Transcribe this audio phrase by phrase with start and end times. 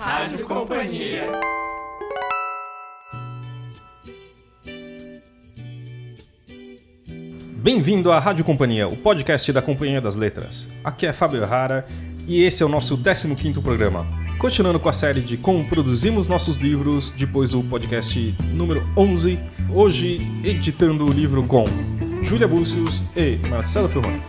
[0.00, 1.30] Rádio Companhia.
[7.58, 10.70] Bem-vindo à Rádio Companhia, o podcast da Companhia das Letras.
[10.82, 11.84] Aqui é Fábio Rara
[12.26, 14.06] e esse é o nosso 15º programa.
[14.38, 19.38] Continuando com a série de como produzimos nossos livros, depois do podcast número 11,
[19.70, 21.64] hoje editando o livro com
[22.22, 24.22] Júlia Búcios e Marcelo Filmano.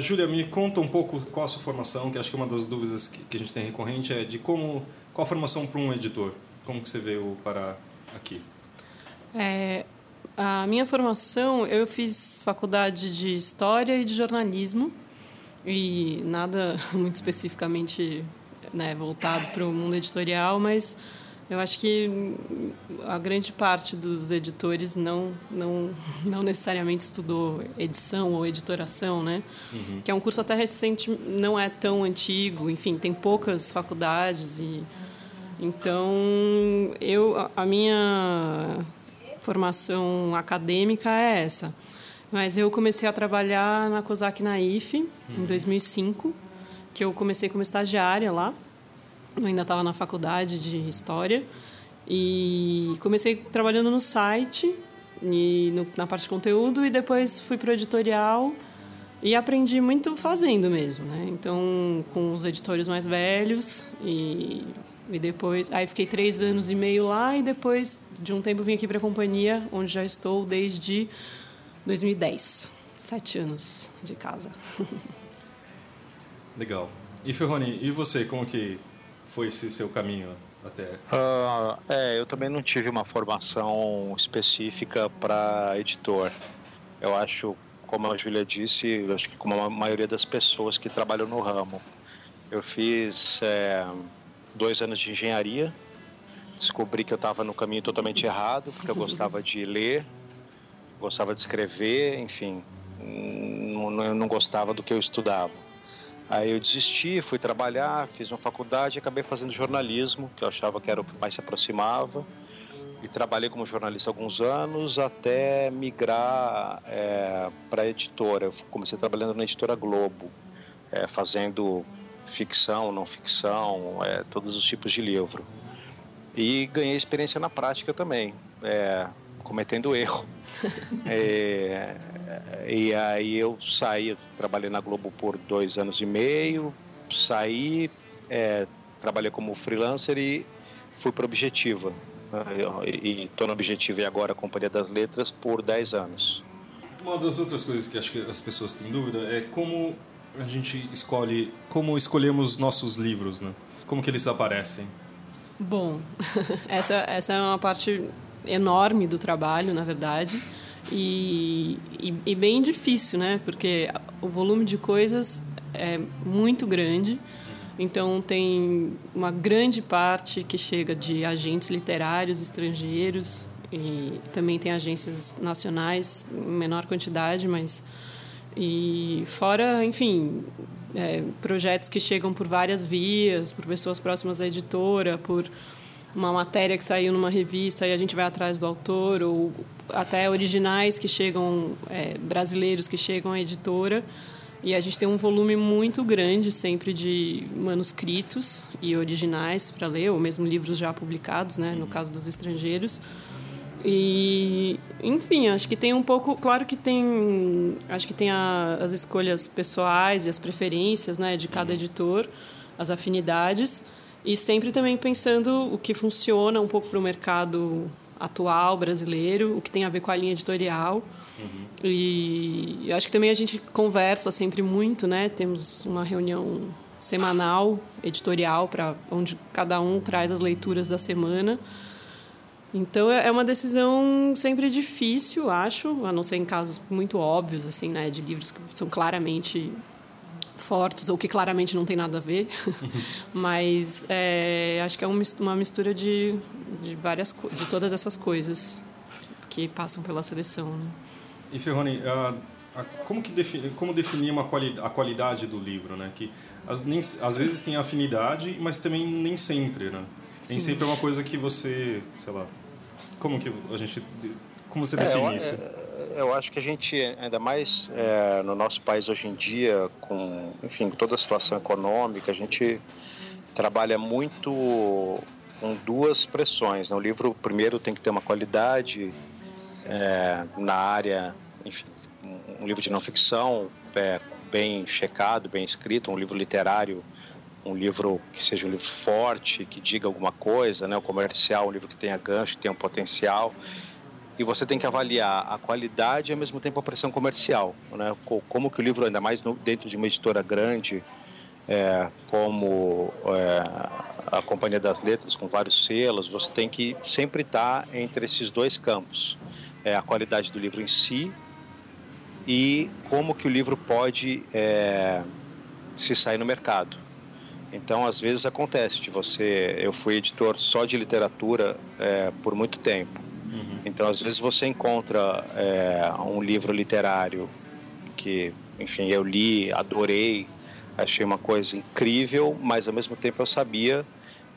[0.00, 3.08] Júlia, me conta um pouco qual a sua formação, que acho que uma das dúvidas
[3.08, 6.32] que, que a gente tem recorrente é de como qual a formação para um editor,
[6.64, 7.76] como que você veio para
[8.14, 8.40] aqui?
[9.34, 9.84] É,
[10.36, 14.92] a minha formação, eu fiz faculdade de História e de Jornalismo,
[15.64, 18.24] e nada muito especificamente
[18.72, 20.96] né, voltado para o mundo editorial, mas
[21.50, 22.08] eu acho que
[23.06, 25.90] a grande parte dos editores não, não,
[26.24, 29.42] não necessariamente estudou edição ou editoração, né?
[29.72, 30.00] Uhum.
[30.00, 34.84] Que é um curso até recente, não é tão antigo, enfim, tem poucas faculdades e
[35.58, 36.14] então
[37.00, 38.78] eu a minha
[39.40, 41.74] formação acadêmica é essa.
[42.30, 45.42] Mas eu comecei a trabalhar na COSAC na IFE uhum.
[45.42, 46.32] em 2005,
[46.94, 48.54] que eu comecei como estagiária lá.
[49.36, 51.44] Eu ainda estava na faculdade de História.
[52.08, 54.74] E comecei trabalhando no site,
[55.22, 58.52] e no, na parte de conteúdo, e depois fui para o editorial
[59.22, 61.26] e aprendi muito fazendo mesmo, né?
[61.28, 64.64] Então, com os editores mais velhos e,
[65.10, 65.70] e depois...
[65.72, 68.96] Aí fiquei três anos e meio lá e depois de um tempo vim aqui para
[68.96, 71.06] a companhia, onde já estou desde
[71.84, 72.70] 2010.
[72.96, 74.50] Sete anos de casa.
[76.56, 76.90] Legal.
[77.24, 78.78] E Ferroni, e você, como que
[79.30, 80.82] foi esse seu caminho até?
[80.84, 86.30] Uh, é, eu também não tive uma formação específica para editor.
[87.00, 87.56] Eu acho,
[87.86, 91.40] como a Júlia disse, eu acho que como a maioria das pessoas que trabalham no
[91.40, 91.80] ramo.
[92.50, 93.86] Eu fiz é,
[94.54, 95.72] dois anos de engenharia,
[96.56, 100.04] descobri que eu estava no caminho totalmente errado, porque eu gostava de ler,
[100.98, 102.64] gostava de escrever, enfim,
[102.98, 105.69] não, não gostava do que eu estudava.
[106.30, 110.80] Aí eu desisti, fui trabalhar, fiz uma faculdade e acabei fazendo jornalismo, que eu achava
[110.80, 112.24] que era o que mais se aproximava.
[113.02, 118.44] E trabalhei como jornalista alguns anos até migrar é, para editora.
[118.44, 120.30] Eu comecei trabalhando na editora Globo,
[120.92, 121.84] é, fazendo
[122.24, 125.44] ficção, não ficção, é, todos os tipos de livro.
[126.36, 129.08] E ganhei experiência na prática também, é,
[129.50, 130.24] cometendo erro.
[131.06, 131.96] É,
[132.68, 136.72] e aí eu saí, trabalhei na Globo por dois anos e meio,
[137.10, 137.90] saí,
[138.28, 138.68] é,
[139.00, 140.46] trabalhei como freelancer e
[140.92, 141.92] fui para Objetiva.
[143.04, 146.44] E estou no Objetiva e agora Companhia das Letras por 10 anos.
[147.02, 149.96] Uma das outras coisas que acho que as pessoas têm dúvida é como
[150.38, 153.52] a gente escolhe, como escolhemos nossos livros, né?
[153.86, 154.86] Como que eles aparecem?
[155.58, 156.00] Bom,
[156.68, 158.08] essa, essa é uma parte
[158.46, 160.42] enorme do trabalho, na verdade.
[160.90, 163.40] E, e, e, bem difícil, né?
[163.44, 163.88] Porque
[164.20, 165.42] o volume de coisas
[165.74, 167.20] é muito grande.
[167.78, 175.36] Então, tem uma grande parte que chega de agentes literários estrangeiros e também tem agências
[175.40, 177.84] nacionais em menor quantidade, mas.
[178.56, 180.44] E fora, enfim,
[180.94, 185.48] é, projetos que chegam por várias vias, por pessoas próximas à editora, por
[186.14, 189.52] uma matéria que saiu numa revista e a gente vai atrás do autor, ou
[189.90, 194.04] até originais que chegam, é, brasileiros que chegam à editora.
[194.62, 200.10] E a gente tem um volume muito grande sempre de manuscritos e originais para ler,
[200.10, 203.00] ou mesmo livros já publicados, né, no caso dos estrangeiros.
[203.82, 208.92] E, enfim, acho que tem um pouco, claro que tem, acho que tem a, as
[208.92, 212.28] escolhas pessoais e as preferências, né, de cada editor,
[212.78, 213.86] as afinidades,
[214.24, 219.60] e sempre também pensando o que funciona um pouco para o mercado atual brasileiro, o
[219.60, 221.02] que tem a ver com a linha editorial.
[221.38, 221.64] Uhum.
[221.82, 225.28] E eu acho que também a gente conversa sempre muito, né?
[225.30, 226.60] Temos uma reunião
[226.98, 231.58] semanal editorial para onde cada um traz as leituras da semana.
[232.72, 237.66] Então é, é uma decisão sempre difícil, acho, a não ser em casos muito óbvios
[237.66, 239.72] assim, né, de livros que são claramente
[240.60, 242.48] fortes ou que claramente não tem nada a ver,
[243.32, 246.38] mas é, acho que é uma mistura de,
[246.82, 248.82] de várias de todas essas coisas
[249.48, 250.70] que passam pela seleção.
[250.70, 250.86] Né?
[251.52, 252.34] E Ferroni, a,
[252.80, 256.12] a, como que defini, como definir uma quali, a qualidade do livro, né?
[256.14, 256.30] Que
[256.68, 260.04] as, nem, às vezes tem afinidade, mas também nem sempre, né?
[260.40, 260.54] Sim.
[260.54, 262.46] Nem sempre é uma coisa que você, sei lá,
[263.18, 264.02] como que a gente
[264.70, 265.50] como você é, define eu, isso?
[265.50, 265.79] É,
[266.20, 270.52] eu acho que a gente, ainda mais é, no nosso país hoje em dia, com
[270.62, 272.80] enfim, toda a situação econômica, a gente
[273.54, 274.52] trabalha muito
[275.60, 276.90] com duas pressões.
[276.90, 276.96] Né?
[276.96, 279.12] O livro, primeiro, tem que ter uma qualidade
[279.86, 281.34] é, na área,
[281.64, 281.86] enfim,
[282.60, 284.20] um livro de não ficção é,
[284.50, 287.02] bem checado, bem escrito, um livro literário,
[287.64, 290.96] um livro que seja um livro forte, que diga alguma coisa, né?
[290.96, 293.54] o comercial, um livro que tenha gancho, que tenha um potencial
[294.40, 298.16] e você tem que avaliar a qualidade e ao mesmo tempo a pressão comercial, né?
[298.48, 301.04] Como que o livro, ainda mais dentro de uma editora grande,
[301.68, 303.62] é, como é,
[304.28, 308.78] a Companhia das Letras, com vários selos, você tem que sempre estar entre esses dois
[308.78, 309.36] campos,
[309.84, 311.30] é, a qualidade do livro em si
[312.48, 315.22] e como que o livro pode é,
[315.94, 316.96] se sair no mercado.
[317.70, 322.78] Então, às vezes acontece de você, eu fui editor só de literatura é, por muito
[322.78, 323.80] tempo Uhum.
[323.84, 327.48] Então, às vezes você encontra é, um livro literário
[328.16, 330.46] que, enfim, eu li, adorei,
[330.96, 334.06] achei uma coisa incrível, mas ao mesmo tempo eu sabia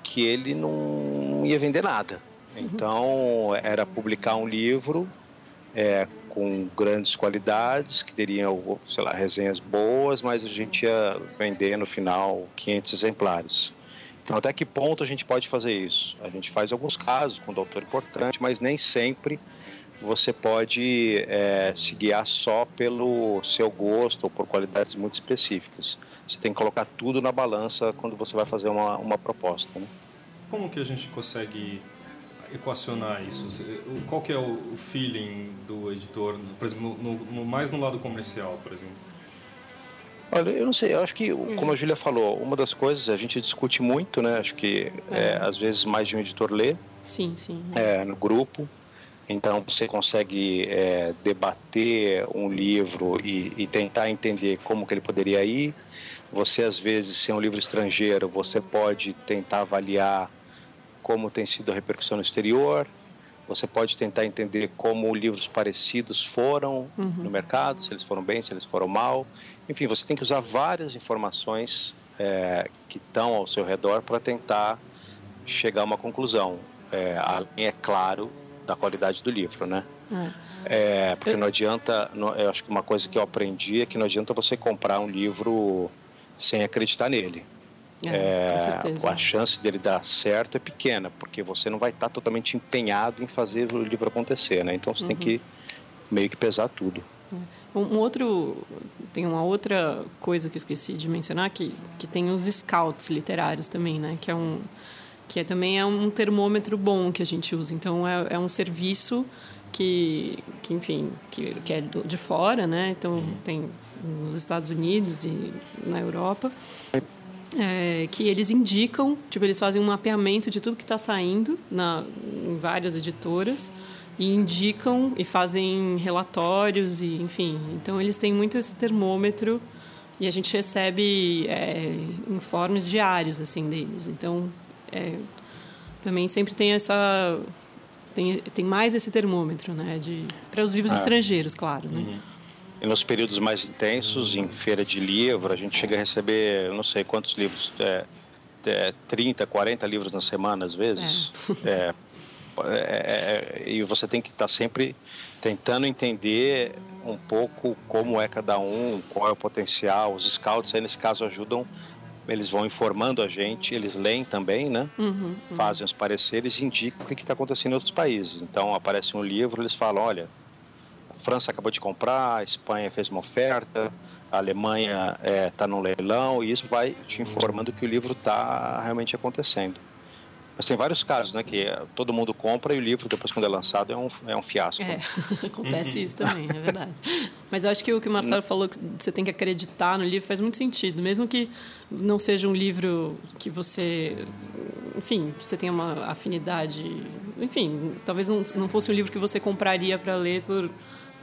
[0.03, 2.21] que ele não ia vender nada.
[2.55, 2.61] Uhum.
[2.63, 5.09] Então, era publicar um livro
[5.73, 11.77] é, com grandes qualidades, que teriam, sei lá, resenhas boas, mas a gente ia vender
[11.77, 13.73] no final 500 exemplares.
[14.23, 16.15] Então, até que ponto a gente pode fazer isso?
[16.23, 19.39] A gente faz alguns casos com doutor importante, mas nem sempre
[20.01, 25.97] você pode é, se guiar só pelo seu gosto ou por qualidades muito específicas.
[26.27, 29.79] Você tem que colocar tudo na balança quando você vai fazer uma, uma proposta.
[29.79, 29.87] Né?
[30.49, 31.81] Como que a gente consegue
[32.53, 33.65] equacionar isso?
[34.07, 38.59] Qual que é o feeling do editor, por exemplo, no, no, mais no lado comercial,
[38.63, 38.95] por exemplo?
[40.35, 41.55] Olha, eu não sei, eu acho que, hum.
[41.55, 44.37] como a Júlia falou, uma das coisas a gente discute muito, né?
[44.37, 45.19] Acho que é.
[45.19, 46.75] É, às vezes mais de um editor lê.
[47.01, 47.61] Sim, sim.
[47.75, 48.67] É, no grupo.
[49.27, 55.43] Então você consegue é, debater um livro e, e, tentar entender como que ele poderia
[55.43, 55.73] ir.
[56.31, 60.29] Você às vezes, se é um livro estrangeiro, você pode tentar avaliar
[61.01, 62.87] como tem sido a repercussão no exterior.
[63.47, 67.13] Você pode tentar entender como livros parecidos foram uhum.
[67.17, 69.27] no mercado, se eles foram bem, se eles foram mal.
[69.67, 74.77] Enfim, você tem que usar várias informações é, que estão ao seu redor para tentar
[75.45, 76.59] chegar a uma conclusão.
[76.91, 78.31] É, além, é claro,
[78.65, 79.83] da qualidade do livro, né?
[80.65, 81.11] É.
[81.11, 84.05] é porque não adianta, eu acho que uma coisa que eu aprendi é que não
[84.05, 85.89] adianta você comprar um livro
[86.37, 87.45] sem acreditar nele.
[88.05, 88.55] É,
[89.05, 93.23] é a chance dele dar certo é pequena, porque você não vai estar totalmente empenhado
[93.23, 94.75] em fazer o livro acontecer, né?
[94.75, 95.09] Então você uhum.
[95.09, 95.41] tem que
[96.11, 97.03] meio que pesar tudo.
[97.31, 97.62] É.
[97.75, 98.57] Um outro
[99.11, 103.67] tem uma outra coisa que eu esqueci de mencionar que que tem os scouts literários
[103.67, 104.17] também, né?
[104.19, 104.59] Que é um
[105.27, 107.73] que é, também é um termômetro bom que a gente usa.
[107.73, 109.25] Então é, é um serviço
[109.71, 112.89] que, que enfim que, que é de fora, né?
[112.97, 113.69] Então tem
[114.03, 115.53] nos Estados Unidos e
[115.85, 116.51] na Europa
[117.57, 122.03] é, que eles indicam, tipo eles fazem um mapeamento de tudo que está saindo na
[122.45, 123.71] em várias editoras
[124.17, 129.61] e indicam e fazem relatórios e enfim então eles têm muito esse termômetro
[130.19, 131.95] e a gente recebe é,
[132.29, 134.51] informes diários assim deles então
[134.91, 135.15] é,
[136.01, 137.39] também sempre tem essa
[138.13, 140.97] tem, tem mais esse termômetro né de para os livros ah.
[140.97, 142.33] estrangeiros claro né uhum.
[142.81, 146.83] E nos períodos mais intensos, em feira de livro, a gente chega a receber, não
[146.83, 148.03] sei quantos livros, é,
[148.65, 151.31] é, 30, 40 livros na semana, às vezes.
[151.63, 151.69] É.
[151.69, 151.93] é
[152.65, 154.95] é, é, e você tem que estar sempre
[155.41, 156.73] tentando entender
[157.05, 160.13] um pouco como é cada um, qual é o potencial.
[160.13, 161.67] Os scouts aí nesse caso ajudam,
[162.27, 164.89] eles vão informando a gente, eles leem também, né?
[164.97, 165.55] Uhum, uhum.
[165.55, 168.41] Fazem os pareceres e indicam o que está acontecendo em outros países.
[168.41, 170.29] Então aparece um livro, eles falam, olha,
[171.09, 173.91] a França acabou de comprar, a Espanha fez uma oferta,
[174.31, 178.13] a Alemanha está é, tá no leilão, e isso vai te informando que o livro
[178.13, 179.79] está realmente acontecendo.
[180.55, 181.41] Mas tem vários casos, né?
[181.41, 184.41] Que todo mundo compra e o livro, depois quando é lançado, é um, é um
[184.41, 184.83] fiasco.
[184.83, 184.99] É,
[185.45, 186.93] acontece isso também, é verdade.
[187.49, 190.03] Mas eu acho que o que o Marcelo falou, que você tem que acreditar no
[190.03, 191.01] livro, faz muito sentido.
[191.01, 191.49] Mesmo que
[191.89, 194.25] não seja um livro que você...
[194.95, 197.03] Enfim, você tenha uma afinidade...
[197.39, 200.69] Enfim, talvez não, não fosse um livro que você compraria para ler por,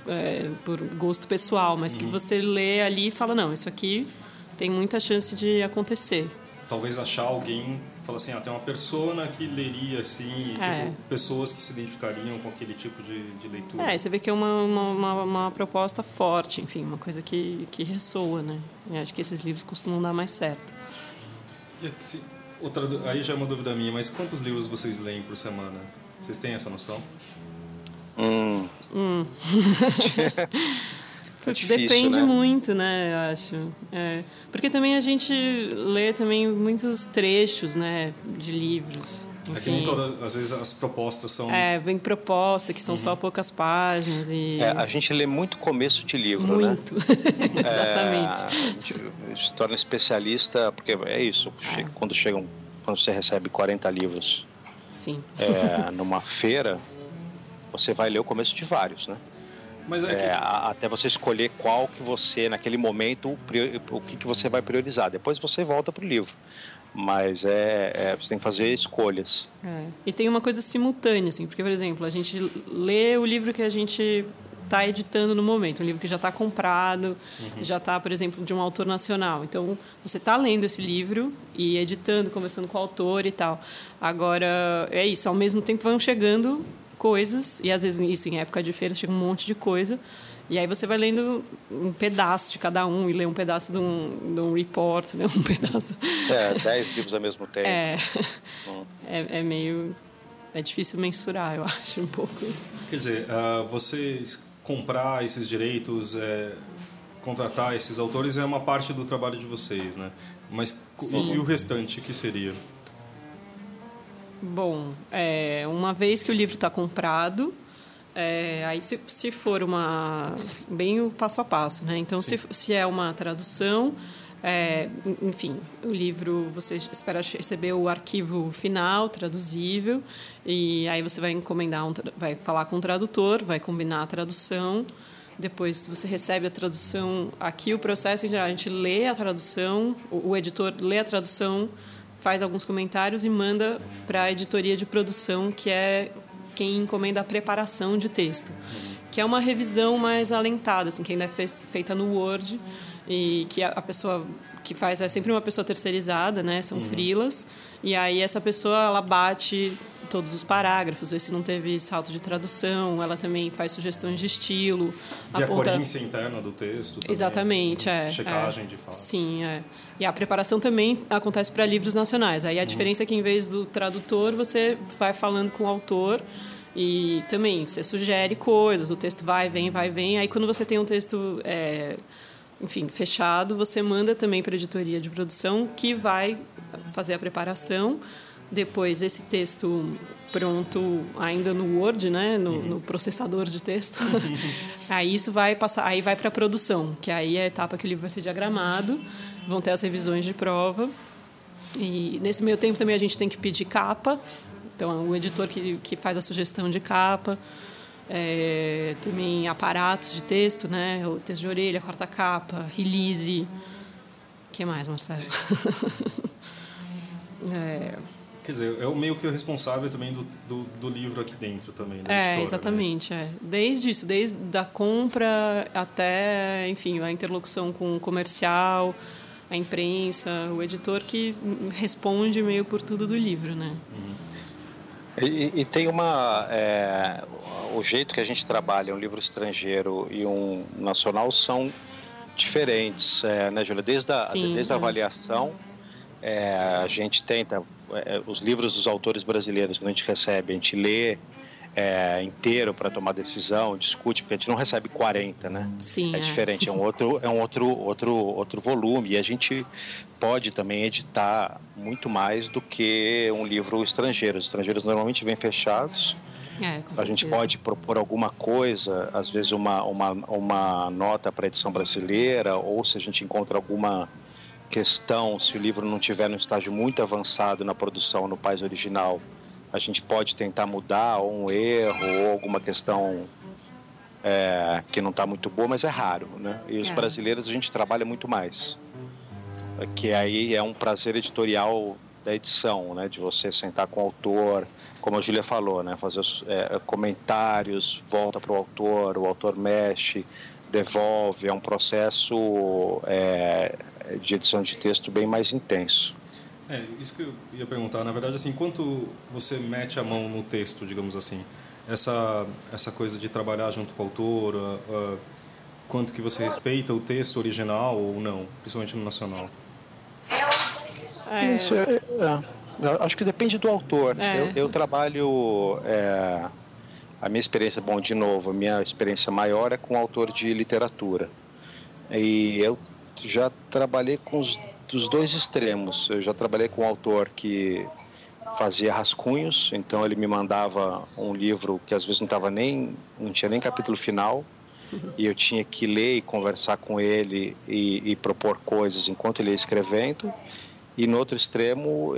[0.08, 2.10] é, por gosto pessoal, mas que uhum.
[2.10, 4.08] você lê ali e fala, não, isso aqui
[4.56, 6.28] tem muita chance de acontecer.
[6.68, 10.86] Talvez achar alguém fala assim, ah, tem uma persona que leria assim, é.
[10.86, 13.92] tipo, pessoas que se identificariam com aquele tipo de, de leitura.
[13.92, 17.68] É, você vê que é uma, uma, uma, uma, proposta forte, enfim, uma coisa que,
[17.70, 18.58] que ressoa, né?
[18.90, 20.74] E acho que esses livros costumam dar mais certo.
[21.82, 22.22] E se,
[22.60, 25.80] outra, aí já é uma dúvida minha, mas quantos livros vocês leem por semana?
[26.20, 27.00] Vocês têm essa noção?
[28.18, 28.68] Hum.
[28.92, 29.26] hum.
[31.46, 32.22] É difícil, depende né?
[32.22, 33.72] muito, né, eu acho.
[33.90, 35.32] É, porque também a gente
[35.74, 39.26] lê também muitos trechos, né, de livros.
[39.48, 39.56] Enfim.
[39.56, 41.50] É que nem todas, às vezes as propostas são.
[41.50, 42.98] É, vem proposta que são uhum.
[42.98, 44.58] só poucas páginas e.
[44.60, 46.94] É, a gente lê muito começo de livro, muito.
[46.94, 47.00] né?
[47.58, 48.42] Exatamente.
[48.42, 51.84] É, a, gente, se torna especialista, porque é isso, é.
[51.94, 52.46] quando chegam,
[52.84, 54.46] quando você recebe 40 livros
[54.90, 55.22] Sim.
[55.38, 56.78] É, numa feira,
[57.72, 59.16] você vai ler o começo de vários, né?
[59.90, 60.24] Mas é, é que...
[60.30, 63.36] até você escolher qual que você, naquele momento,
[63.90, 65.10] o que, que você vai priorizar.
[65.10, 66.32] Depois você volta para o livro.
[66.94, 69.48] Mas é, é, você tem que fazer escolhas.
[69.64, 69.86] É.
[70.06, 73.62] E tem uma coisa simultânea, assim, porque, por exemplo, a gente lê o livro que
[73.62, 74.24] a gente
[74.64, 77.62] está editando no momento, um livro que já está comprado, uhum.
[77.62, 79.42] já está, por exemplo, de um autor nacional.
[79.42, 83.60] Então, você está lendo esse livro e editando, conversando com o autor e tal.
[84.00, 86.64] Agora, é isso, ao mesmo tempo vão chegando
[87.00, 89.98] coisas, e às vezes isso em época de feira chega um monte de coisa,
[90.50, 93.78] e aí você vai lendo um pedaço de cada um e lê um pedaço de
[93.78, 95.24] um, de um report, né?
[95.24, 95.96] um pedaço.
[96.28, 97.66] É, dez livros ao mesmo tempo.
[97.66, 97.96] É,
[98.68, 98.84] hum.
[99.08, 99.96] é, é, meio.
[100.52, 102.70] É difícil mensurar, eu acho, um pouco isso.
[102.90, 106.52] Quer dizer, uh, vocês comprar esses direitos, é,
[107.22, 110.10] contratar esses autores é uma parte do trabalho de vocês, né?
[110.50, 111.32] Mas Sim.
[111.32, 112.52] e o restante, que seria?
[114.42, 117.52] Bom, é, uma vez que o livro está comprado,
[118.14, 120.32] é, aí se, se for uma
[120.70, 121.98] bem o passo a passo, né?
[121.98, 123.94] Então se, se é uma tradução,
[124.42, 124.88] é,
[125.20, 130.02] enfim, o livro você espera receber o arquivo final traduzível
[130.46, 134.86] e aí você vai encomendar, um, vai falar com o tradutor, vai combinar a tradução.
[135.38, 137.30] Depois você recebe a tradução.
[137.38, 141.04] Aqui o processo em geral, a gente lê a tradução, o, o editor lê a
[141.04, 141.68] tradução
[142.20, 146.10] faz alguns comentários e manda para a editoria de produção, que é
[146.54, 148.52] quem encomenda a preparação de texto,
[149.10, 152.60] que é uma revisão mais alentada, assim, que ainda é feita no Word
[153.08, 154.26] e que a pessoa
[154.62, 156.62] que faz é sempre uma pessoa terceirizada, né?
[156.62, 156.84] São uhum.
[156.84, 157.46] frilas.
[157.82, 159.72] E aí essa pessoa ela bate
[160.10, 163.02] todos os parágrafos, vê se não teve salto de tradução.
[163.02, 164.92] Ela também faz sugestões de estilo.
[165.38, 165.44] E aponta...
[165.44, 167.00] a coerência interna do texto.
[167.00, 168.10] Também, Exatamente, é.
[168.10, 168.66] Checagem é.
[168.66, 168.92] de fato.
[168.92, 169.62] Sim, é.
[169.98, 172.44] E a preparação também acontece para livros nacionais.
[172.44, 172.66] Aí a uhum.
[172.66, 176.20] diferença é que em vez do tradutor, você vai falando com o autor
[176.74, 180.18] e também você sugere coisas, o texto vai, vem, vai, vem.
[180.18, 181.96] Aí quando você tem um texto é,
[182.60, 186.38] enfim, fechado, você manda também para a editoria de produção que vai
[186.92, 187.98] fazer a preparação.
[188.50, 189.96] Depois, esse texto
[190.32, 192.62] pronto ainda no Word, né, no, uhum.
[192.62, 193.98] no processador de texto.
[194.88, 197.84] aí isso vai passar, aí vai para a produção, que aí é a etapa que
[197.84, 199.00] o livro vai ser diagramado,
[199.46, 200.88] vão ter as revisões de prova.
[201.76, 204.20] E nesse meio tempo também a gente tem que pedir capa.
[204.74, 207.38] Então, o editor que, que faz a sugestão de capa,
[208.08, 211.06] é, também aparatos de texto, né?
[211.06, 213.42] O texto de orelha, quarta capa, release.
[213.42, 215.26] O que mais, Marcelo?
[217.52, 217.94] é...
[218.50, 221.72] Quer dizer, é o meio que o responsável também do, do, do livro aqui dentro
[221.72, 222.02] também.
[222.02, 223.14] Da é, exatamente.
[223.14, 223.28] É.
[223.40, 228.92] Desde isso, desde a compra até, enfim, a interlocução com o comercial,
[229.48, 231.32] a imprensa, o editor que
[231.74, 233.76] responde meio por tudo do livro, né?
[233.92, 234.14] Uhum.
[235.28, 236.48] E, e, tem uma.
[236.50, 237.22] É,
[237.76, 241.70] o jeito que a gente trabalha um livro estrangeiro e um nacional são
[242.34, 243.82] diferentes, é, né, Júlia?
[243.82, 245.69] Desde a, Sim, desde a avaliação, é,
[246.82, 247.62] a gente tenta.
[247.92, 251.18] É, os livros dos autores brasileiros, quando a gente recebe, a gente lê
[251.74, 255.70] é, inteiro para tomar decisão, discute, porque a gente não recebe 40, né?
[255.80, 259.22] Sim, é, é, diferente, é um outro, é um outro, outro, outro volume e a
[259.22, 259.64] gente
[260.18, 264.38] pode também editar muito mais do que um livro estrangeiro.
[264.38, 266.16] Os estrangeiros normalmente vêm fechados.
[266.60, 271.48] É, a gente pode propor alguma coisa, às vezes uma, uma, uma nota para a
[271.48, 274.10] edição brasileira, ou se a gente encontra alguma
[274.70, 279.20] questão, se o livro não tiver no estágio muito avançado na produção no país original,
[279.72, 283.26] a gente pode tentar mudar ou um erro ou alguma questão
[284.22, 286.62] é, que não está muito boa, mas é raro, né?
[286.68, 286.94] E os é.
[286.94, 288.78] brasileiros a gente trabalha muito mais,
[289.96, 293.08] que aí é um prazer editorial da edição, né?
[293.08, 294.66] De você sentar com o autor,
[295.00, 295.96] como a Júlia falou, né?
[295.96, 300.24] Fazer os, é, comentários, volta para o autor, o autor mexe,
[300.70, 303.76] devolve, é um processo é,
[304.16, 306.14] de edição de texto bem mais intenso.
[306.68, 308.04] É, isso que eu ia perguntar.
[308.04, 311.44] Na verdade, assim, quanto você mete a mão no texto, digamos assim,
[311.88, 315.18] essa, essa coisa de trabalhar junto com o autor, uh, uh,
[315.88, 319.50] quanto que você respeita o texto original ou não, principalmente no nacional?
[321.28, 321.56] É.
[321.56, 324.18] Isso é, é, acho que depende do autor.
[324.18, 324.40] É.
[324.40, 326.48] Eu, eu, trabalho é,
[327.20, 331.28] A minha experiência, bom, de novo, a minha experiência maior é com autor de literatura.
[332.10, 332.78] E eu
[333.24, 334.58] já trabalhei com os
[334.90, 336.08] dos dois extremos.
[336.10, 337.86] Eu já trabalhei com um autor que
[338.58, 343.32] fazia rascunhos, então ele me mandava um livro que às vezes não tava nem não
[343.32, 344.44] tinha nem capítulo final
[345.16, 349.50] e eu tinha que ler e conversar com ele e, e propor coisas enquanto ele
[349.50, 350.32] ia escrevendo.
[350.96, 352.14] E no outro extremo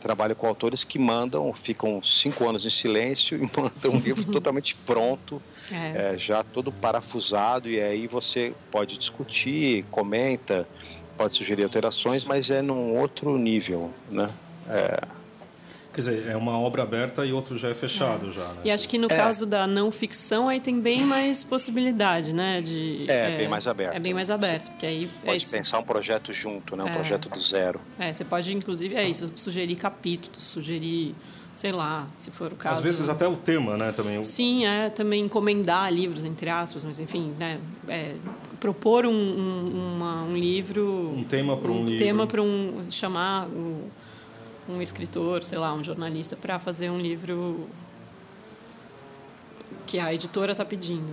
[0.00, 4.74] trabalho com autores que mandam, ficam cinco anos em silêncio e mandam um livro totalmente
[4.74, 6.14] pronto, é.
[6.14, 10.66] É, já todo parafusado e aí você pode discutir, comenta
[11.16, 14.32] pode sugerir alterações, mas é num outro nível, né?
[14.68, 15.21] É...
[15.92, 18.30] Quer dizer, é uma obra aberta e outro já é fechado é.
[18.30, 18.60] já, né?
[18.64, 19.16] E acho que no é.
[19.16, 22.62] caso da não ficção aí tem bem mais possibilidade, né?
[22.62, 23.94] De, é, é bem mais aberto.
[23.94, 26.84] É bem mais aberto, porque aí é pode pensar um projeto junto, né?
[26.84, 27.80] Um projeto do zero.
[27.98, 31.14] É, você pode inclusive é isso, sugerir capítulos, sugerir
[31.54, 32.80] sei lá, se for o caso.
[32.80, 34.22] Às vezes até o tema, né, também.
[34.24, 37.58] Sim, é também encomendar livros entre aspas, mas enfim, né,
[37.88, 38.14] é,
[38.58, 42.86] propor um, um, uma, um livro, um tema para um, um livro, tema para um
[42.90, 43.82] chamar um,
[44.68, 47.68] um escritor, sei lá, um jornalista para fazer um livro
[49.86, 51.12] que a editora está pedindo.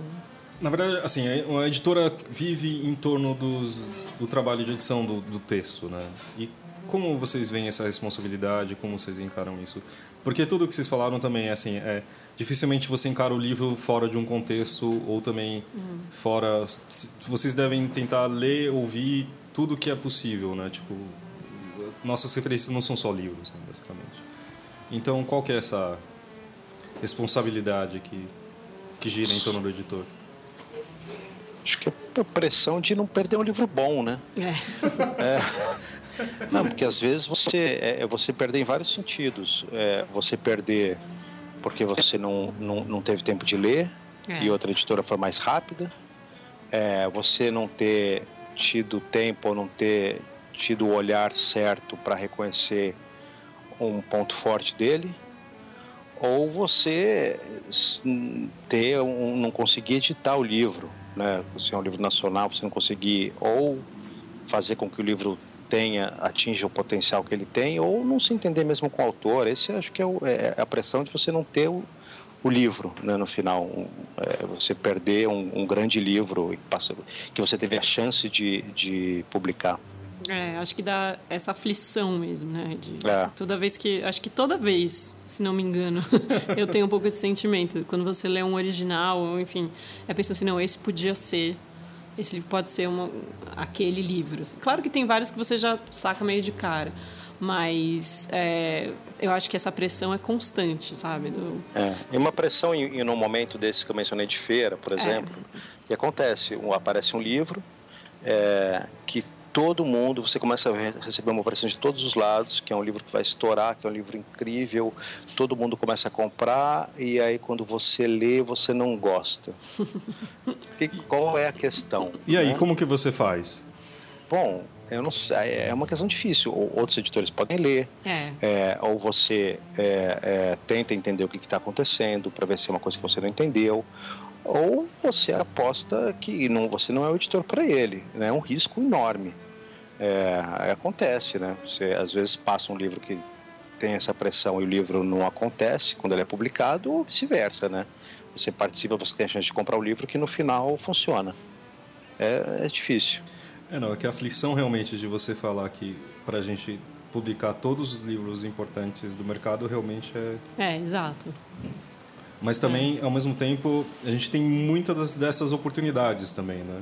[0.60, 5.38] Na verdade, assim, a editora vive em torno dos, do trabalho de edição do, do
[5.38, 6.06] texto, né?
[6.38, 6.48] E
[6.86, 8.74] como vocês veem essa responsabilidade?
[8.74, 9.82] Como vocês encaram isso?
[10.22, 12.02] Porque tudo o que vocês falaram também é assim, é
[12.36, 15.98] dificilmente você encara o livro fora de um contexto ou também uhum.
[16.10, 16.66] fora.
[17.26, 20.68] Vocês devem tentar ler, ouvir tudo que é possível, né?
[20.68, 20.94] Tipo,
[22.04, 24.22] nossas referências não são só livros, né, basicamente.
[24.90, 25.98] Então, qual que é essa
[27.00, 28.28] responsabilidade que
[29.00, 30.04] que gira em torno do editor?
[31.64, 34.20] Acho que é a pressão de não perder um livro bom, né?
[34.36, 34.50] É.
[35.22, 35.40] é.
[36.50, 39.64] Não, porque às vezes você, é, é, você perder em vários sentidos.
[39.72, 40.98] É, você perder
[41.62, 43.90] porque você não, não, não teve tempo de ler
[44.28, 44.42] é.
[44.42, 45.90] e outra editora foi mais rápida.
[46.70, 48.22] É, você não ter
[48.54, 50.20] tido tempo ou não ter
[50.60, 52.94] tido o olhar certo para reconhecer
[53.80, 55.10] um ponto forte dele
[56.20, 57.40] ou você
[58.68, 61.42] ter um, não conseguir editar o livro, né?
[61.58, 63.78] Se é um livro nacional, você não conseguir ou
[64.46, 65.38] fazer com que o livro
[65.70, 69.46] tenha atinja o potencial que ele tem ou não se entender mesmo com o autor.
[69.46, 71.82] Esse acho que é, o, é a pressão de você não ter o,
[72.42, 73.64] o livro né, no final.
[73.64, 73.86] Um,
[74.18, 76.54] é, você perder um, um, grande livro
[77.32, 79.80] que você teve a chance de, de publicar.
[80.28, 82.76] É, acho que dá essa aflição mesmo, né?
[82.80, 83.30] De, é.
[83.34, 84.02] Toda vez que.
[84.04, 86.02] Acho que toda vez, se não me engano,
[86.56, 87.84] eu tenho um pouco esse sentimento.
[87.88, 89.70] Quando você lê um original, ou enfim,
[90.06, 91.56] é pensando assim, não, esse podia ser
[92.18, 93.10] esse livro pode ser uma,
[93.56, 94.44] aquele livro.
[94.60, 96.92] Claro que tem vários que você já saca meio de cara,
[97.38, 101.30] mas é, eu acho que essa pressão é constante, sabe?
[101.30, 101.62] Do...
[101.74, 104.92] É, e uma pressão em, em um momento desse que eu mencionei de feira, por
[104.92, 104.96] é.
[104.96, 105.58] exemplo, é.
[105.86, 107.62] que acontece, um, aparece um livro
[108.22, 112.72] é, que todo mundo, você começa a receber uma pressão de todos os lados, que
[112.72, 114.92] é um livro que vai estourar, que é um livro incrível,
[115.36, 119.54] todo mundo começa a comprar e aí quando você lê, você não gosta.
[120.80, 122.12] e, qual é a questão?
[122.26, 122.54] E aí, né?
[122.58, 123.64] como que você faz?
[124.28, 126.52] Bom, eu não sei, é uma questão difícil.
[126.74, 128.32] Outros editores podem ler, é.
[128.42, 132.72] É, ou você é, é tenta entender o que está acontecendo para ver se é
[132.72, 133.84] uma coisa que você não entendeu,
[134.44, 138.04] ou você aposta que não, você não é o editor para ele.
[138.14, 138.28] Né?
[138.28, 139.34] É um risco enorme.
[139.98, 140.40] É,
[140.72, 141.56] acontece, né?
[141.62, 143.18] Você às vezes passa um livro que
[143.78, 147.86] tem essa pressão e o livro não acontece quando ele é publicado, ou vice-versa, né?
[148.34, 151.34] Você participa, você tem a chance de comprar o livro que no final funciona.
[152.18, 153.22] É, é difícil.
[153.70, 156.78] É, não, é que a aflição realmente de você falar que para a gente
[157.12, 160.36] publicar todos os livros importantes do mercado realmente é.
[160.58, 161.32] É, exato.
[162.40, 163.04] Mas também, é.
[163.04, 166.80] ao mesmo tempo, a gente tem muitas dessas oportunidades também, né?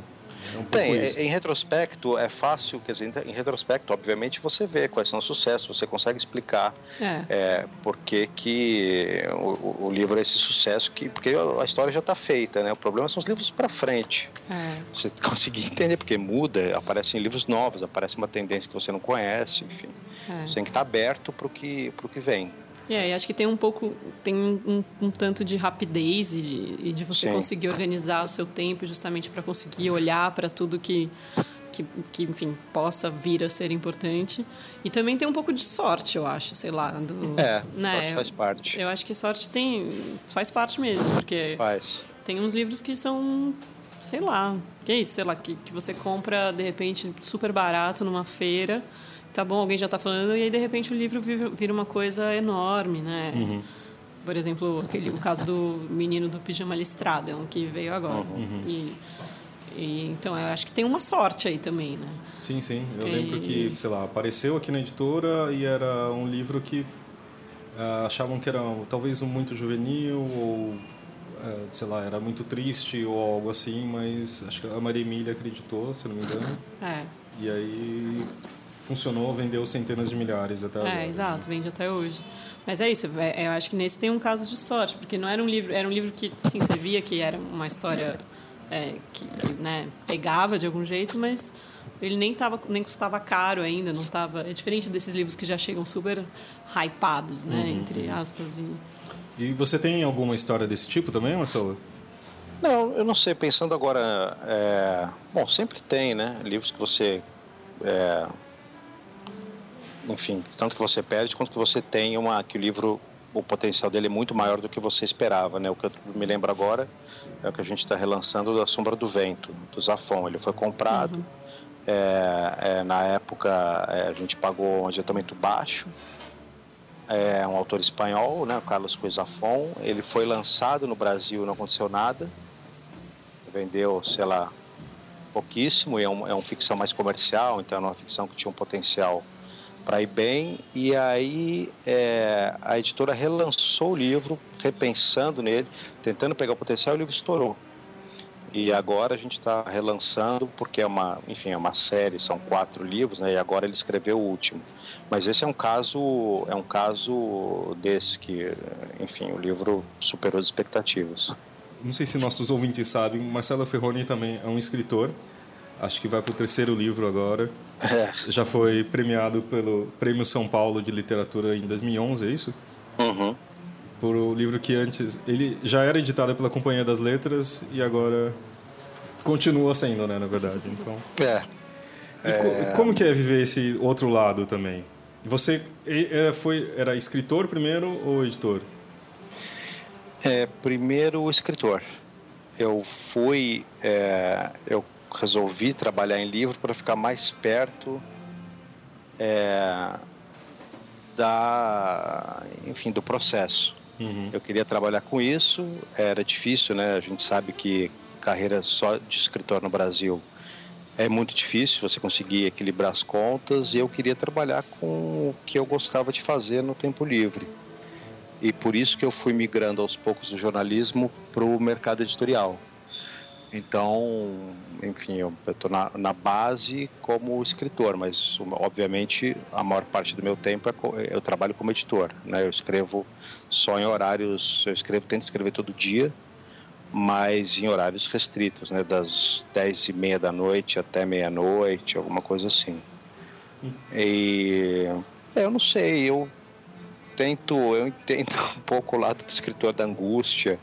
[0.54, 1.20] É um Tem, isso.
[1.20, 5.76] em retrospecto é fácil, quer dizer, em retrospecto, obviamente, você vê quais são os sucessos,
[5.76, 7.24] você consegue explicar é.
[7.28, 11.98] É, por que, que o, o, livro é esse sucesso, que, porque a história já
[11.98, 12.72] está feita, né?
[12.72, 14.30] O problema são os livros para frente.
[14.50, 14.78] É.
[14.92, 19.64] Você conseguir entender, porque muda, aparecem livros novos, aparece uma tendência que você não conhece,
[19.64, 19.88] enfim.
[20.28, 20.46] É.
[20.46, 22.52] Você tem que estar aberto para o que, que vem.
[22.88, 26.88] É, e acho que tem um pouco, tem um, um, tanto de rapidez e de,
[26.88, 27.32] e de você Sim.
[27.34, 31.10] conseguir organizar o seu tempo justamente para conseguir olhar para tudo que,
[31.70, 34.44] que, que, enfim, possa vir a ser importante.
[34.82, 36.90] E também tem um pouco de sorte, eu acho, sei lá.
[36.90, 38.00] Do, é, né?
[38.00, 38.80] sorte faz parte.
[38.80, 39.90] Eu acho que sorte tem,
[40.26, 42.00] faz parte mesmo, porque faz.
[42.24, 43.52] tem uns livros que são,
[44.00, 48.02] sei lá, que é isso, sei lá, que, que você compra de repente super barato
[48.02, 48.82] numa feira
[49.38, 52.34] tá bom, alguém já está falando, e aí de repente o livro vira uma coisa
[52.34, 53.32] enorme, né?
[53.36, 53.62] Uhum.
[54.24, 58.26] Por exemplo, aquele, o caso do menino do pijama listrado, é um que veio agora.
[58.34, 58.62] Uhum.
[58.66, 58.92] E,
[59.76, 62.08] e, então, eu acho que tem uma sorte aí também, né?
[62.36, 62.84] Sim, sim.
[62.98, 68.06] Eu lembro que, sei lá, apareceu aqui na editora e era um livro que uh,
[68.06, 73.16] achavam que era talvez um muito juvenil ou, uh, sei lá, era muito triste ou
[73.16, 76.58] algo assim, mas acho que a Maria Emília acreditou, se não me engano.
[76.82, 77.04] É.
[77.40, 78.26] E aí
[78.88, 81.00] funcionou, vendeu centenas de milhares até é, agora.
[81.00, 82.22] É, exato, vende até hoje.
[82.66, 85.28] Mas é isso, é, eu acho que nesse tem um caso de sorte, porque não
[85.28, 88.18] era um livro, era um livro que, sim, você via que era uma história
[88.70, 91.54] é, que, que né, pegava de algum jeito, mas
[92.00, 95.58] ele nem, tava, nem custava caro ainda, não tava, é diferente desses livros que já
[95.58, 96.24] chegam super
[96.74, 97.80] hypados, né, uhum.
[97.80, 98.58] entre aspas.
[98.58, 99.44] E...
[99.44, 101.78] e você tem alguma história desse tipo também, Marcelo?
[102.62, 105.08] Não, eu não sei, pensando agora, é...
[105.32, 107.22] bom, sempre tem, né, livros que você
[107.84, 108.28] é,
[110.08, 113.00] enfim, tanto que você perde quanto que você tem uma que o livro
[113.32, 115.70] o potencial dele é muito maior do que você esperava, né?
[115.70, 116.88] O que eu me lembro agora
[117.42, 120.26] é o que a gente está relançando da Sombra do Vento, do Zafon.
[120.26, 121.24] Ele foi comprado, uhum.
[121.86, 123.48] é, é, na época
[123.88, 125.86] é, a gente pagou um adiantamento baixo,
[127.06, 128.58] é um autor espanhol, né?
[128.58, 129.70] O Carlos Coelho Zafon.
[129.80, 132.28] Ele foi lançado no Brasil, não aconteceu nada,
[133.52, 134.50] vendeu, sei lá,
[135.32, 136.00] pouquíssimo.
[136.00, 138.54] E é um, é um ficção mais comercial, então é uma ficção que tinha um
[138.54, 139.22] potencial
[139.88, 140.58] para ir bem.
[140.74, 145.66] E aí é, a editora relançou o livro, repensando nele,
[146.02, 147.56] tentando pegar o potencial, e o livro estourou.
[148.52, 152.84] E agora a gente está relançando, porque é uma, enfim, é uma série, são quatro
[152.84, 153.32] livros, né?
[153.32, 154.60] E agora ele escreveu o último.
[155.10, 158.52] Mas esse é um caso, é um caso desse que,
[159.00, 161.34] enfim, o livro superou as expectativas.
[161.82, 165.10] Não sei se nossos ouvintes sabem, Marcelo Ferroni também é um escritor
[165.80, 167.50] Acho que vai para o terceiro livro agora.
[167.80, 168.12] É.
[168.28, 172.54] Já foi premiado pelo Prêmio São Paulo de Literatura em 2011, é isso?
[172.98, 173.34] Uhum.
[174.00, 175.18] Por o um livro que antes.
[175.26, 178.34] Ele já era editado pela Companhia das Letras e agora
[179.22, 180.60] continua sendo, né, na verdade.
[180.66, 180.96] Então.
[181.20, 181.42] É.
[182.24, 182.72] é...
[182.74, 184.84] como que é viver esse outro lado também?
[185.24, 188.62] Você era, foi, era escritor primeiro ou editor?
[190.24, 191.82] É, primeiro escritor.
[192.58, 193.64] Eu fui.
[193.80, 198.00] É, eu resolvi trabalhar em livro para ficar mais perto
[199.18, 199.98] é,
[201.16, 203.74] da, enfim, do processo.
[203.98, 204.30] Uhum.
[204.32, 206.94] Eu queria trabalhar com isso, era difícil, né?
[206.94, 207.90] A gente sabe que
[208.20, 210.20] carreira só de escritor no Brasil
[210.98, 215.56] é muito difícil você conseguir equilibrar as contas e eu queria trabalhar com o que
[215.56, 217.46] eu gostava de fazer no tempo livre.
[218.42, 222.58] E por isso que eu fui migrando aos poucos do jornalismo para o mercado editorial.
[223.52, 230.22] Então, enfim, eu estou na, na, base como escritor, mas obviamente a maior parte do
[230.22, 232.10] meu tempo é, eu trabalho como editor.
[232.24, 232.44] Né?
[232.44, 233.06] Eu escrevo
[233.48, 236.12] só em horários, eu escrevo, tento escrever todo dia,
[236.92, 238.84] mas em horários restritos, né?
[238.84, 242.78] das dez e meia da noite até meia-noite, alguma coisa assim.
[243.92, 244.86] E
[245.34, 246.28] é, eu não sei, eu
[247.16, 250.60] tento, eu entendo um pouco o lado do escritor da angústia.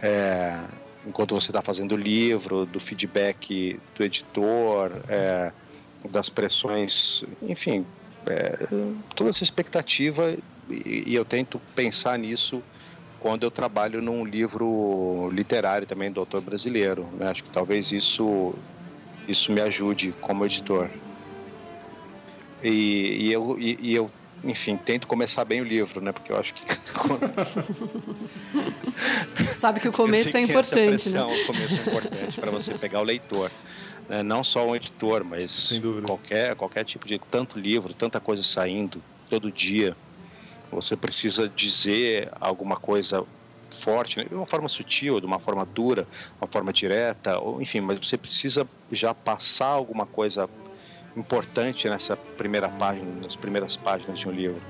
[0.00, 0.64] É,
[1.06, 5.52] enquanto você está fazendo o livro, do feedback do editor, é,
[6.10, 7.86] das pressões, enfim,
[8.26, 8.66] é,
[9.14, 10.36] toda essa expectativa
[10.70, 12.62] e, eu tento pensar nisso
[13.20, 17.08] quando eu trabalho num livro literário também do autor brasileiro.
[17.14, 17.28] Né?
[17.28, 18.54] Acho que talvez isso
[19.26, 20.90] isso me ajude como editor.
[22.62, 24.10] E, e eu, e, e eu
[24.44, 26.12] enfim, tento começar bem o livro, né?
[26.12, 26.62] Porque eu acho que.
[29.52, 31.22] Sabe que o começo é importante, né?
[31.22, 33.50] O começo é importante para você pegar o leitor.
[34.08, 34.22] Né?
[34.22, 35.70] Não só um editor, mas
[36.04, 37.18] qualquer, qualquer tipo de.
[37.30, 39.96] Tanto livro, tanta coisa saindo todo dia.
[40.70, 43.24] Você precisa dizer alguma coisa
[43.70, 44.24] forte, né?
[44.24, 46.06] de uma forma sutil, de uma forma dura,
[46.40, 50.48] uma forma direta, ou, enfim, mas você precisa já passar alguma coisa
[51.16, 54.60] importante nessa primeira página, nas primeiras páginas de um livro.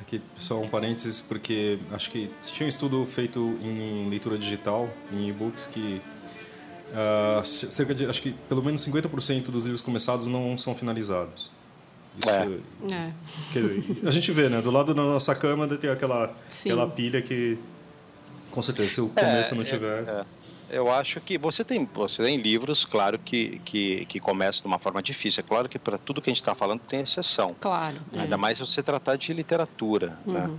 [0.00, 5.28] Aqui só um parênteses, porque acho que tinha um estudo feito em leitura digital, em
[5.28, 6.00] e-books, que
[6.90, 11.50] uh, cerca de, acho que pelo menos 50% dos livros começados não são finalizados.
[12.18, 12.92] Isso, é.
[12.92, 13.12] é.
[13.52, 14.60] Quer dizer, a gente vê, né?
[14.60, 17.58] Do lado da nossa cama tem aquela, aquela pilha que,
[18.50, 20.04] com certeza, se o começo é, não tiver...
[20.04, 20.24] É,
[20.70, 24.78] eu acho que você tem, você tem livros, claro, que, que, que começam de uma
[24.78, 25.40] forma difícil.
[25.40, 27.54] É claro que para tudo que a gente está falando tem exceção.
[27.60, 27.96] Claro.
[28.12, 28.38] Ainda é.
[28.38, 30.18] mais se você tratar de literatura.
[30.26, 30.40] Né?
[30.40, 30.46] Uhum.
[30.48, 30.58] Né?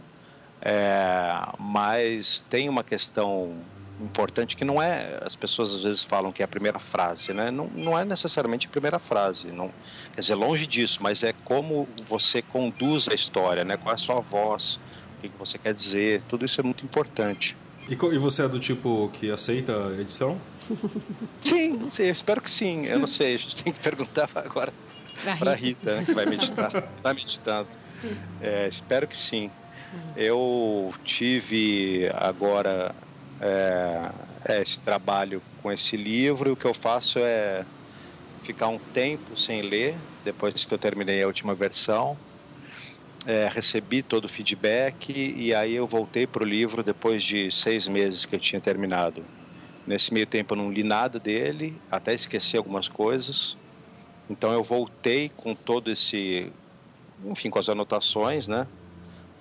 [0.61, 3.55] É, mas tem uma questão
[4.01, 5.19] importante que não é.
[5.21, 7.51] As pessoas às vezes falam que é a primeira frase, né?
[7.51, 9.47] Não, não é necessariamente a primeira frase.
[9.47, 9.71] Não,
[10.13, 13.77] quer dizer, longe disso, mas é como você conduz a história, né?
[13.77, 14.79] Qual é a sua voz,
[15.17, 17.55] o que você quer dizer, tudo isso é muito importante.
[17.89, 20.39] E, e você é do tipo que aceita a edição?
[21.41, 22.85] Sim, sim, eu espero que sim.
[22.85, 24.71] Eu não sei, a gente tem que perguntar agora
[25.39, 26.71] para a Rita, né, que vai meditar.
[26.95, 27.69] Está meditando.
[28.39, 29.49] É, espero que sim.
[30.15, 32.93] Eu tive agora
[33.41, 34.11] é,
[34.45, 37.65] é, esse trabalho com esse livro e o que eu faço é
[38.43, 42.15] ficar um tempo sem ler, depois que eu terminei a última versão.
[43.29, 47.87] É, recebi todo o feedback e aí eu voltei para o livro depois de seis
[47.87, 49.23] meses que eu tinha terminado.
[49.85, 53.55] Nesse meio tempo eu não li nada dele, até esqueci algumas coisas.
[54.27, 56.51] Então eu voltei com todo esse,
[57.23, 58.65] enfim, com as anotações, né?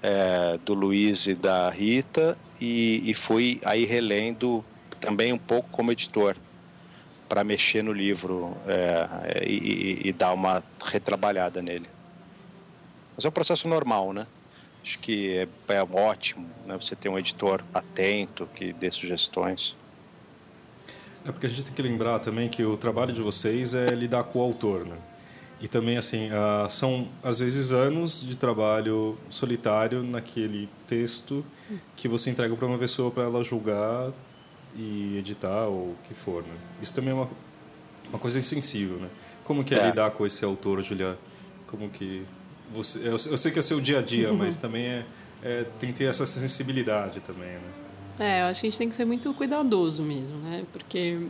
[0.03, 4.63] É, do Luiz e da Rita e, e fui aí relendo
[5.01, 6.37] também um pouco como editor
[7.27, 11.89] para mexer no livro é, e, e, dar uma retrabalhada nele.
[13.19, 14.29] Mas é um processo normal, né?
[14.81, 16.79] Acho que é, é ótimo né?
[16.81, 19.75] você ter um editor atento que dê sugestões.
[21.25, 24.23] É porque a gente tem que lembrar também que o trabalho de vocês é lidar
[24.23, 24.97] com o autor, né?
[25.61, 31.45] E também, assim, uh, são às vezes anos de trabalho solitário naquele texto
[31.97, 34.13] que você entrega para uma pessoa para ela julgar
[34.77, 36.55] e editar ou o que for, né?
[36.81, 37.29] Isso também é uma,
[38.11, 39.09] uma coisa insensível, né?
[39.43, 39.87] Como que é, é.
[39.87, 41.19] lidar com esse autor, Julia?
[41.67, 42.25] Como que
[42.73, 43.01] você...
[43.01, 45.05] Eu, eu sei que é seu dia a dia, mas também é,
[45.43, 47.61] é, tem que ter essa sensibilidade também, né?
[48.19, 50.65] É, eu acho que a gente tem que ser muito cuidadoso mesmo, né?
[50.73, 51.21] Porque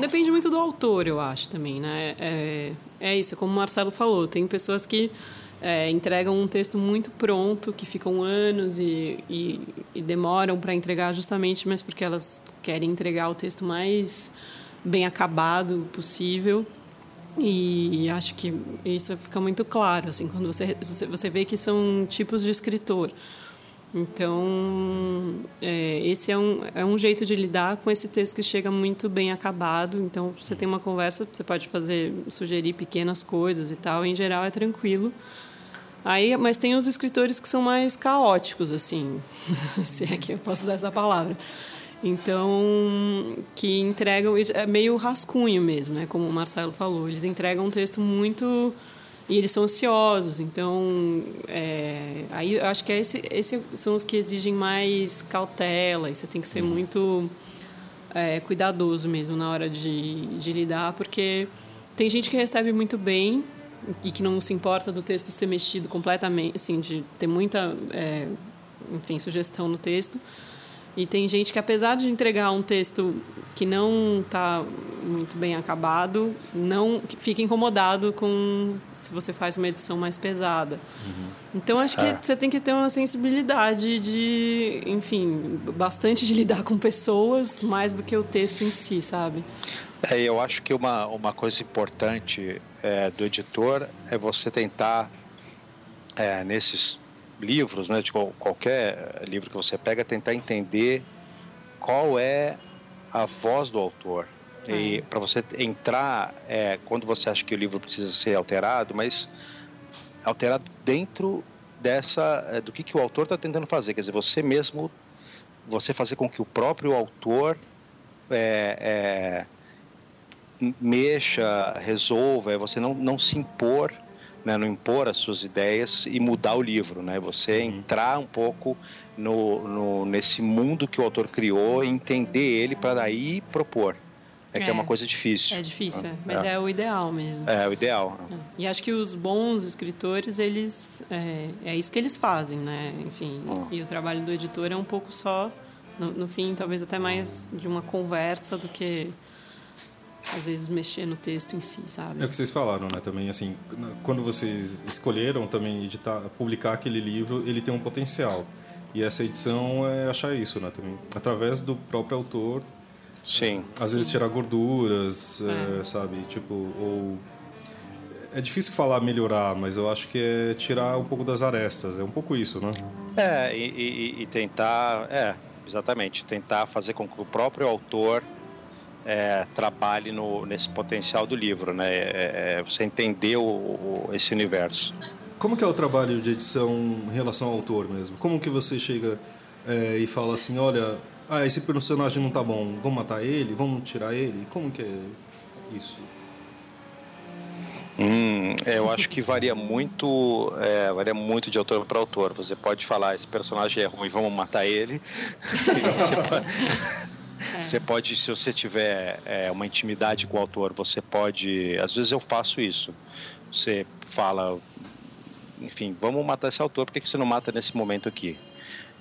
[0.00, 2.14] depende muito do autor, eu acho também, né?
[2.18, 5.10] É, é isso, como o Marcelo falou, tem pessoas que
[5.60, 9.60] é, entregam um texto muito pronto, que ficam anos e, e,
[9.94, 14.30] e demoram para entregar justamente, mas porque elas querem entregar o texto mais
[14.84, 16.66] bem acabado possível.
[17.38, 18.52] E acho que
[18.84, 20.76] isso fica muito claro, assim, quando você,
[21.08, 23.12] você, vê que são tipos de escritor.
[23.94, 28.70] Então, é, esse é um, é um jeito de lidar com esse texto que chega
[28.70, 29.98] muito bem acabado.
[29.98, 34.04] Então, você tem uma conversa, você pode fazer, sugerir pequenas coisas e tal.
[34.04, 35.12] Em geral, é tranquilo.
[36.04, 39.20] Aí, mas tem os escritores que são mais caóticos, assim,
[39.84, 41.36] se é que eu posso usar essa palavra.
[42.02, 46.06] Então, que entregam, é meio rascunho mesmo, né?
[46.06, 47.08] Como o Marcelo falou.
[47.08, 48.72] Eles entregam um texto muito
[49.28, 54.02] e eles são ansiosos, então é, aí eu acho que é esse, esses são os
[54.02, 56.70] que exigem mais cautela e você tem que ser uhum.
[56.70, 57.30] muito
[58.14, 61.46] é, cuidadoso mesmo na hora de, de lidar, porque
[61.94, 63.44] tem gente que recebe muito bem
[64.02, 68.26] e que não se importa do texto ser mexido completamente, assim, de ter muita, é,
[68.94, 70.18] enfim, sugestão no texto.
[70.96, 73.22] E tem gente que, apesar de entregar um texto
[73.54, 74.64] que não está
[75.02, 80.78] muito bem acabado, não fica incomodado com se você faz uma edição mais pesada.
[81.06, 81.28] Uhum.
[81.54, 82.18] Então, acho que é.
[82.20, 88.02] você tem que ter uma sensibilidade de, enfim, bastante de lidar com pessoas mais do
[88.02, 89.44] que o texto em si, sabe?
[90.02, 95.10] É, eu acho que uma, uma coisa importante é, do editor é você tentar,
[96.14, 97.00] é, nesses
[97.40, 101.02] livros, né, de qualquer livro que você pega, tentar entender
[101.78, 102.58] qual é
[103.12, 104.26] a voz do autor.
[104.66, 104.72] É.
[104.72, 109.28] E para você entrar, é, quando você acha que o livro precisa ser alterado, mas
[110.24, 111.44] alterado dentro
[111.80, 113.94] dessa é, do que, que o autor está tentando fazer.
[113.94, 114.90] Quer dizer, você mesmo,
[115.66, 117.56] você fazer com que o próprio autor
[118.30, 119.46] é,
[120.60, 123.92] é, mexa, resolva, é você não, não se impor
[124.44, 127.18] né, não impor as suas ideias e mudar o livro, né?
[127.20, 127.78] Você uhum.
[127.78, 128.76] entrar um pouco
[129.16, 133.96] no, no, nesse mundo que o autor criou e entender ele para daí propor.
[134.52, 135.56] É, é, que é uma coisa difícil.
[135.56, 136.12] É difícil, é.
[136.24, 136.54] mas é.
[136.54, 136.58] é.
[136.58, 137.48] o ideal mesmo.
[137.48, 138.18] É, o ideal.
[138.30, 138.34] É.
[138.58, 142.94] E acho que os bons escritores, eles é, é isso que eles fazem, né?
[143.06, 143.66] Enfim, hum.
[143.70, 145.52] e o trabalho do editor é um pouco só,
[145.98, 149.10] no, no fim, talvez até mais de uma conversa do que
[150.34, 152.22] às vezes mexer no texto em si, sabe?
[152.22, 153.00] É o que vocês falaram, né?
[153.00, 153.56] Também assim,
[154.02, 158.46] quando vocês escolheram também editar, publicar aquele livro, ele tem um potencial.
[158.94, 160.70] E essa edição é achar isso, né?
[160.70, 162.62] Também através do próprio autor.
[163.24, 163.62] Sim.
[163.78, 163.96] Às Sim.
[163.96, 165.80] vezes tirar gorduras, é.
[165.80, 166.22] É, sabe?
[166.28, 167.18] Tipo, ou
[168.32, 171.98] é difícil falar melhorar, mas eu acho que é tirar um pouco das arestas.
[171.98, 172.70] É um pouco isso, né?
[173.16, 175.34] É, e, e, e tentar, é,
[175.66, 178.22] exatamente, tentar fazer com que o próprio autor
[179.08, 181.88] é, trabalhe no, nesse potencial do livro, né?
[181.88, 184.94] É, é, você entender o, o, esse universo.
[185.38, 186.70] Como que é o trabalho de edição
[187.08, 188.18] em relação ao autor mesmo?
[188.18, 189.18] Como que você chega
[189.66, 193.88] é, e fala assim, olha, ah, esse personagem não tá bom, vamos matar ele, vamos
[193.88, 194.46] tirar ele?
[194.50, 194.98] Como que é
[195.74, 195.96] isso?
[197.98, 202.34] Hum, é, eu acho que varia muito, é, varia muito de autor para autor.
[202.34, 205.00] Você pode falar esse personagem é ruim, vamos matar ele.
[205.48, 207.17] você, pode,
[207.56, 207.64] é.
[207.64, 211.76] você, pode, se você tiver é, uma intimidade com o autor, você pode.
[211.78, 212.94] Às vezes eu faço isso.
[213.50, 214.58] Você fala,
[215.60, 216.86] enfim, vamos matar esse autor.
[216.86, 218.38] Por que você não mata nesse momento aqui?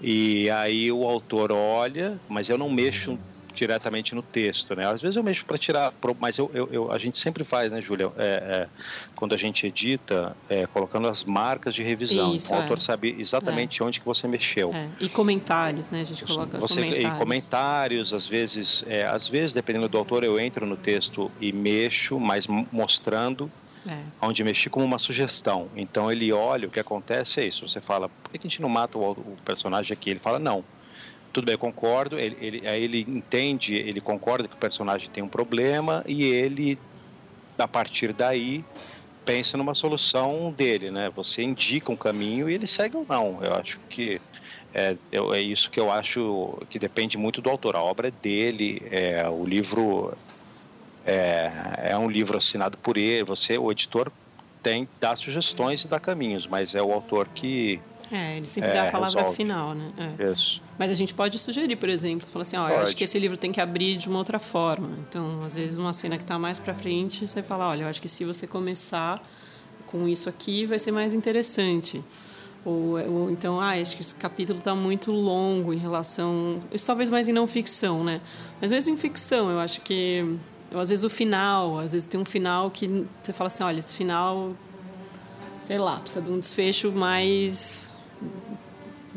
[0.01, 3.17] E aí o autor olha, mas eu não mexo
[3.57, 4.85] diretamente no texto, né?
[4.85, 7.81] Às vezes eu mexo para tirar, mas eu, eu, eu, a gente sempre faz, né,
[7.81, 8.11] Júlia?
[8.17, 8.67] É, é,
[9.15, 12.35] quando a gente edita, é, colocando as marcas de revisão.
[12.35, 12.81] Isso, o autor é.
[12.81, 13.85] sabe exatamente é.
[13.85, 14.73] onde que você mexeu.
[14.73, 14.87] É.
[14.99, 16.01] E comentários, né?
[16.01, 17.15] A gente coloca você, comentários.
[17.15, 22.19] E comentários, às vezes, às vezes, dependendo do autor, eu entro no texto e mexo,
[22.19, 23.51] mas mostrando
[23.87, 23.97] é.
[24.21, 25.69] onde mexi como uma sugestão.
[25.75, 27.67] Então ele olha, o que acontece é isso.
[27.67, 30.11] Você fala, por que a gente não mata o, o personagem aqui?
[30.11, 30.63] Ele fala, não
[31.37, 32.17] tudo bem, eu concordo.
[32.17, 36.79] Ele, ele, aí ele entende, ele concorda que o personagem tem um problema e ele,
[37.59, 38.65] a partir daí,
[39.23, 41.11] pensa numa solução dele, né?
[41.15, 43.39] Você indica um caminho e ele segue ou não.
[43.43, 44.19] Eu acho que
[44.73, 47.75] é, é isso que eu acho que depende muito do autor.
[47.75, 50.17] A obra é dele, é, o livro
[51.05, 51.51] é,
[51.91, 53.23] é um livro assinado por ele.
[53.25, 54.11] Você, o editor,
[54.63, 57.79] tem dá sugestões e dá caminhos, mas é o autor que
[58.11, 59.35] é, ele sempre é, dá a palavra resolve.
[59.35, 59.91] final, né?
[60.17, 60.31] É.
[60.31, 60.61] Isso.
[60.77, 63.35] Mas a gente pode sugerir, por exemplo, falar assim, ó, eu acho que esse livro
[63.35, 64.89] tem que abrir de uma outra forma.
[65.07, 68.01] Então, às vezes, uma cena que está mais para frente, você fala, olha, eu acho
[68.01, 69.21] que se você começar
[69.87, 72.03] com isso aqui, vai ser mais interessante.
[72.63, 76.59] Ou, ou então, ah, acho que esse capítulo está muito longo em relação...
[76.71, 78.21] Isso talvez mais em não ficção, né?
[78.61, 80.37] Mas mesmo em ficção, eu acho que...
[80.69, 83.79] Eu, às vezes o final, às vezes tem um final que você fala assim, olha,
[83.79, 84.53] esse final
[85.67, 87.91] sei lá, precisa de um desfecho mais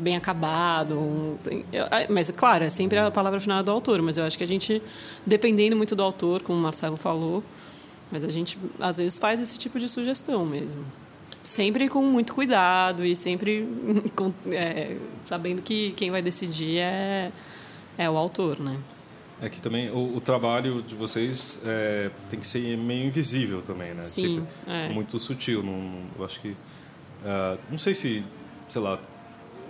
[0.01, 0.99] bem acabado.
[0.99, 1.37] Um,
[2.09, 4.81] mas, claro, é sempre a palavra final do autor, mas eu acho que a gente,
[5.25, 7.43] dependendo muito do autor, como o Marcelo falou,
[8.11, 10.83] mas a gente, às vezes, faz esse tipo de sugestão mesmo.
[11.43, 13.67] Sempre com muito cuidado e sempre
[14.15, 17.31] com, é, sabendo que quem vai decidir é,
[17.97, 18.75] é o autor, né?
[19.41, 23.91] É que também o, o trabalho de vocês é, tem que ser meio invisível também,
[23.91, 24.01] né?
[24.01, 24.89] Sim, tipo, é.
[24.89, 25.63] Muito sutil.
[25.63, 26.49] Não, eu acho que...
[26.49, 28.23] Uh, não sei se,
[28.67, 28.99] sei lá,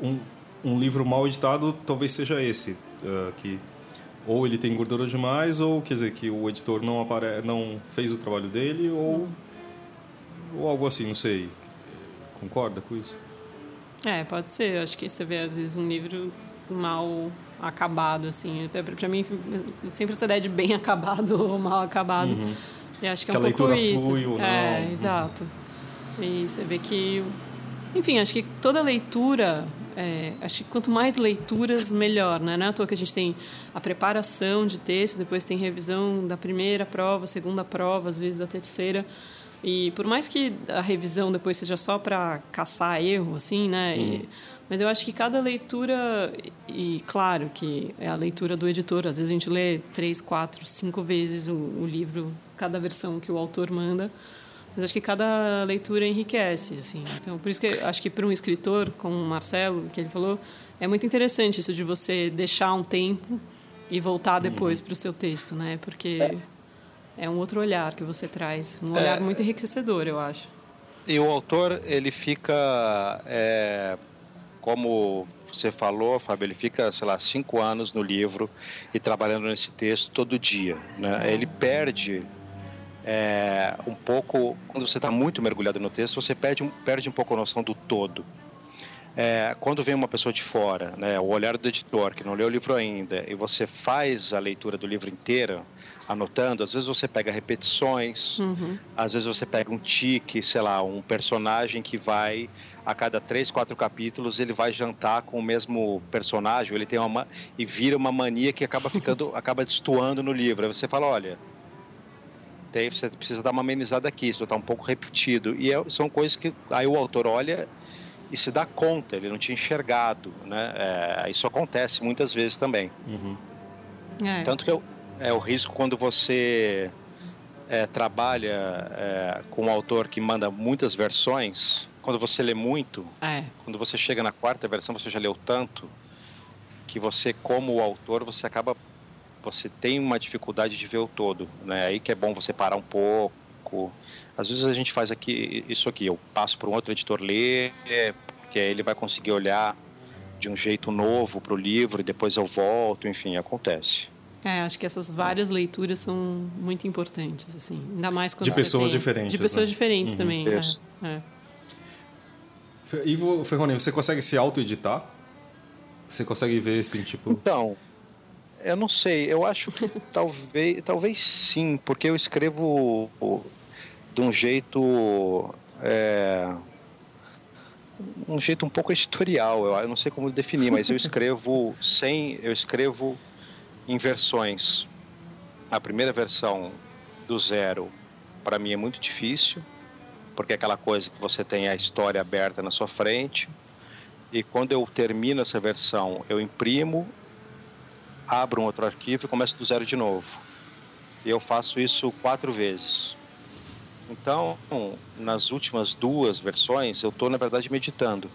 [0.02, 0.20] um,
[0.64, 2.72] um livro mal editado talvez seja esse,
[3.04, 3.60] uh, que
[4.26, 7.42] ou ele tem gordura demais, ou quer dizer que o editor não, apare...
[7.44, 9.28] não fez o trabalho dele, ou,
[10.56, 11.50] ou algo assim, não sei.
[12.40, 13.16] Concorda com isso?
[14.06, 14.82] É, pode ser.
[14.82, 16.32] Acho que você vê, às vezes, um livro
[16.70, 18.70] mal acabado, assim.
[18.96, 19.26] Para mim,
[19.92, 22.32] sempre essa ideia de bem acabado ou mal acabado.
[22.32, 22.54] Uhum.
[23.02, 24.06] E acho que é que um pouco isso.
[24.06, 24.46] Flui ou não.
[24.46, 25.46] É, exato.
[26.20, 27.24] E você vê que...
[27.96, 32.40] Enfim, acho que toda leitura é, acho que quanto mais leituras, melhor.
[32.40, 32.58] Né?
[32.58, 33.36] Não é à toa que a gente tem
[33.74, 38.48] a preparação de texto, depois tem revisão da primeira prova, segunda prova, às vezes da
[38.48, 39.06] terceira.
[39.64, 43.96] E por mais que a revisão depois seja só para caçar erro, assim, né?
[43.96, 44.04] Uhum.
[44.04, 44.30] E,
[44.70, 46.34] mas eu acho que cada leitura,
[46.68, 50.66] e claro que é a leitura do editor, às vezes a gente lê três, quatro,
[50.66, 54.10] cinco vezes o, o livro, cada versão que o autor manda.
[54.76, 57.04] Mas acho que cada leitura enriquece, assim.
[57.20, 60.40] Então, por isso que acho que para um escritor como o Marcelo, que ele falou,
[60.80, 63.40] é muito interessante isso de você deixar um tempo
[63.90, 64.42] e voltar uhum.
[64.42, 64.86] depois uhum.
[64.86, 65.78] para o seu texto, né?
[65.82, 66.38] Porque
[67.18, 70.48] é um outro olhar que você traz, um olhar é, muito enriquecedor, eu acho.
[71.06, 73.98] E o autor, ele fica, é,
[74.62, 78.50] como você falou, Fábio, ele fica, sei lá, cinco anos no livro
[78.94, 81.32] e trabalhando nesse texto todo dia, né?
[81.32, 82.22] Ele perde
[83.06, 87.34] é, um pouco, quando você está muito mergulhado no texto, você perde, perde um pouco
[87.34, 88.26] a noção do todo.
[89.16, 92.48] É, quando vem uma pessoa de fora, né, o olhar do editor, que não leu
[92.48, 95.66] o livro ainda, e você faz a leitura do livro inteiro,
[96.08, 98.78] anotando, às vezes você pega repetições, uhum.
[98.96, 102.50] às vezes você pega um tique, sei lá, um personagem que vai
[102.86, 107.28] a cada três, quatro capítulos ele vai jantar com o mesmo personagem, ele tem uma
[107.58, 110.66] e vira uma mania que acaba ficando, acaba destoando no livro.
[110.66, 111.38] Aí você fala, olha,
[112.72, 115.56] tem, você precisa dar uma amenizada aqui, isso está um pouco repetido.
[115.56, 117.68] E é, são coisas que aí o autor olha
[118.32, 120.34] e se dá conta, ele não tinha enxergado.
[120.46, 120.74] Né?
[120.76, 122.90] É, isso acontece muitas vezes também.
[123.06, 123.38] Uhum.
[124.24, 124.44] É.
[124.44, 124.80] Tanto que é,
[125.20, 126.90] é, o risco quando você
[127.70, 133.44] é, trabalha é, com um autor que manda muitas versões, quando você lê muito, é.
[133.64, 135.90] quando você chega na quarta versão, você já leu tanto,
[136.88, 138.76] que você, como autor, você acaba
[139.44, 141.88] você tem uma dificuldade de ver o todo, né?
[141.88, 143.92] Aí que é bom você parar um pouco.
[144.38, 147.74] Às vezes a gente faz aqui isso aqui, eu passo para um outro editor ler,
[148.42, 149.76] porque aí ele vai conseguir olhar
[150.40, 154.10] de um jeito novo para o livro e depois eu volto, enfim, acontece.
[154.44, 156.16] É, acho que essas várias leituras são
[156.58, 157.80] muito importantes, assim.
[157.96, 159.32] Ainda mais quando De pessoas tem, diferentes.
[159.32, 159.72] De pessoas né?
[159.72, 160.18] diferentes uhum.
[160.18, 160.46] também.
[160.48, 161.22] É, é.
[163.06, 165.06] E, Ferroni, você consegue se auto-editar?
[166.08, 167.32] Você consegue ver, assim, tipo...
[167.32, 167.78] Então,
[168.64, 169.32] eu não sei.
[169.32, 173.10] Eu acho que talvez, talvez sim, porque eu escrevo
[174.14, 175.54] de um jeito...
[175.82, 176.54] É,
[178.28, 182.40] um jeito um pouco editorial, eu, eu não sei como definir, mas eu escrevo sem...
[182.42, 183.18] Eu escrevo
[183.88, 184.88] em versões.
[185.70, 186.72] A primeira versão
[187.28, 187.90] do zero,
[188.44, 189.62] para mim, é muito difícil,
[190.36, 193.48] porque é aquela coisa que você tem a história aberta na sua frente.
[194.32, 197.08] E quando eu termino essa versão, eu imprimo,
[198.32, 200.40] abro um outro arquivo e começo do zero de novo.
[201.26, 203.16] E eu faço isso quatro vezes.
[204.10, 204.58] Então,
[205.18, 208.30] nas últimas duas versões, eu estou, na verdade, meditando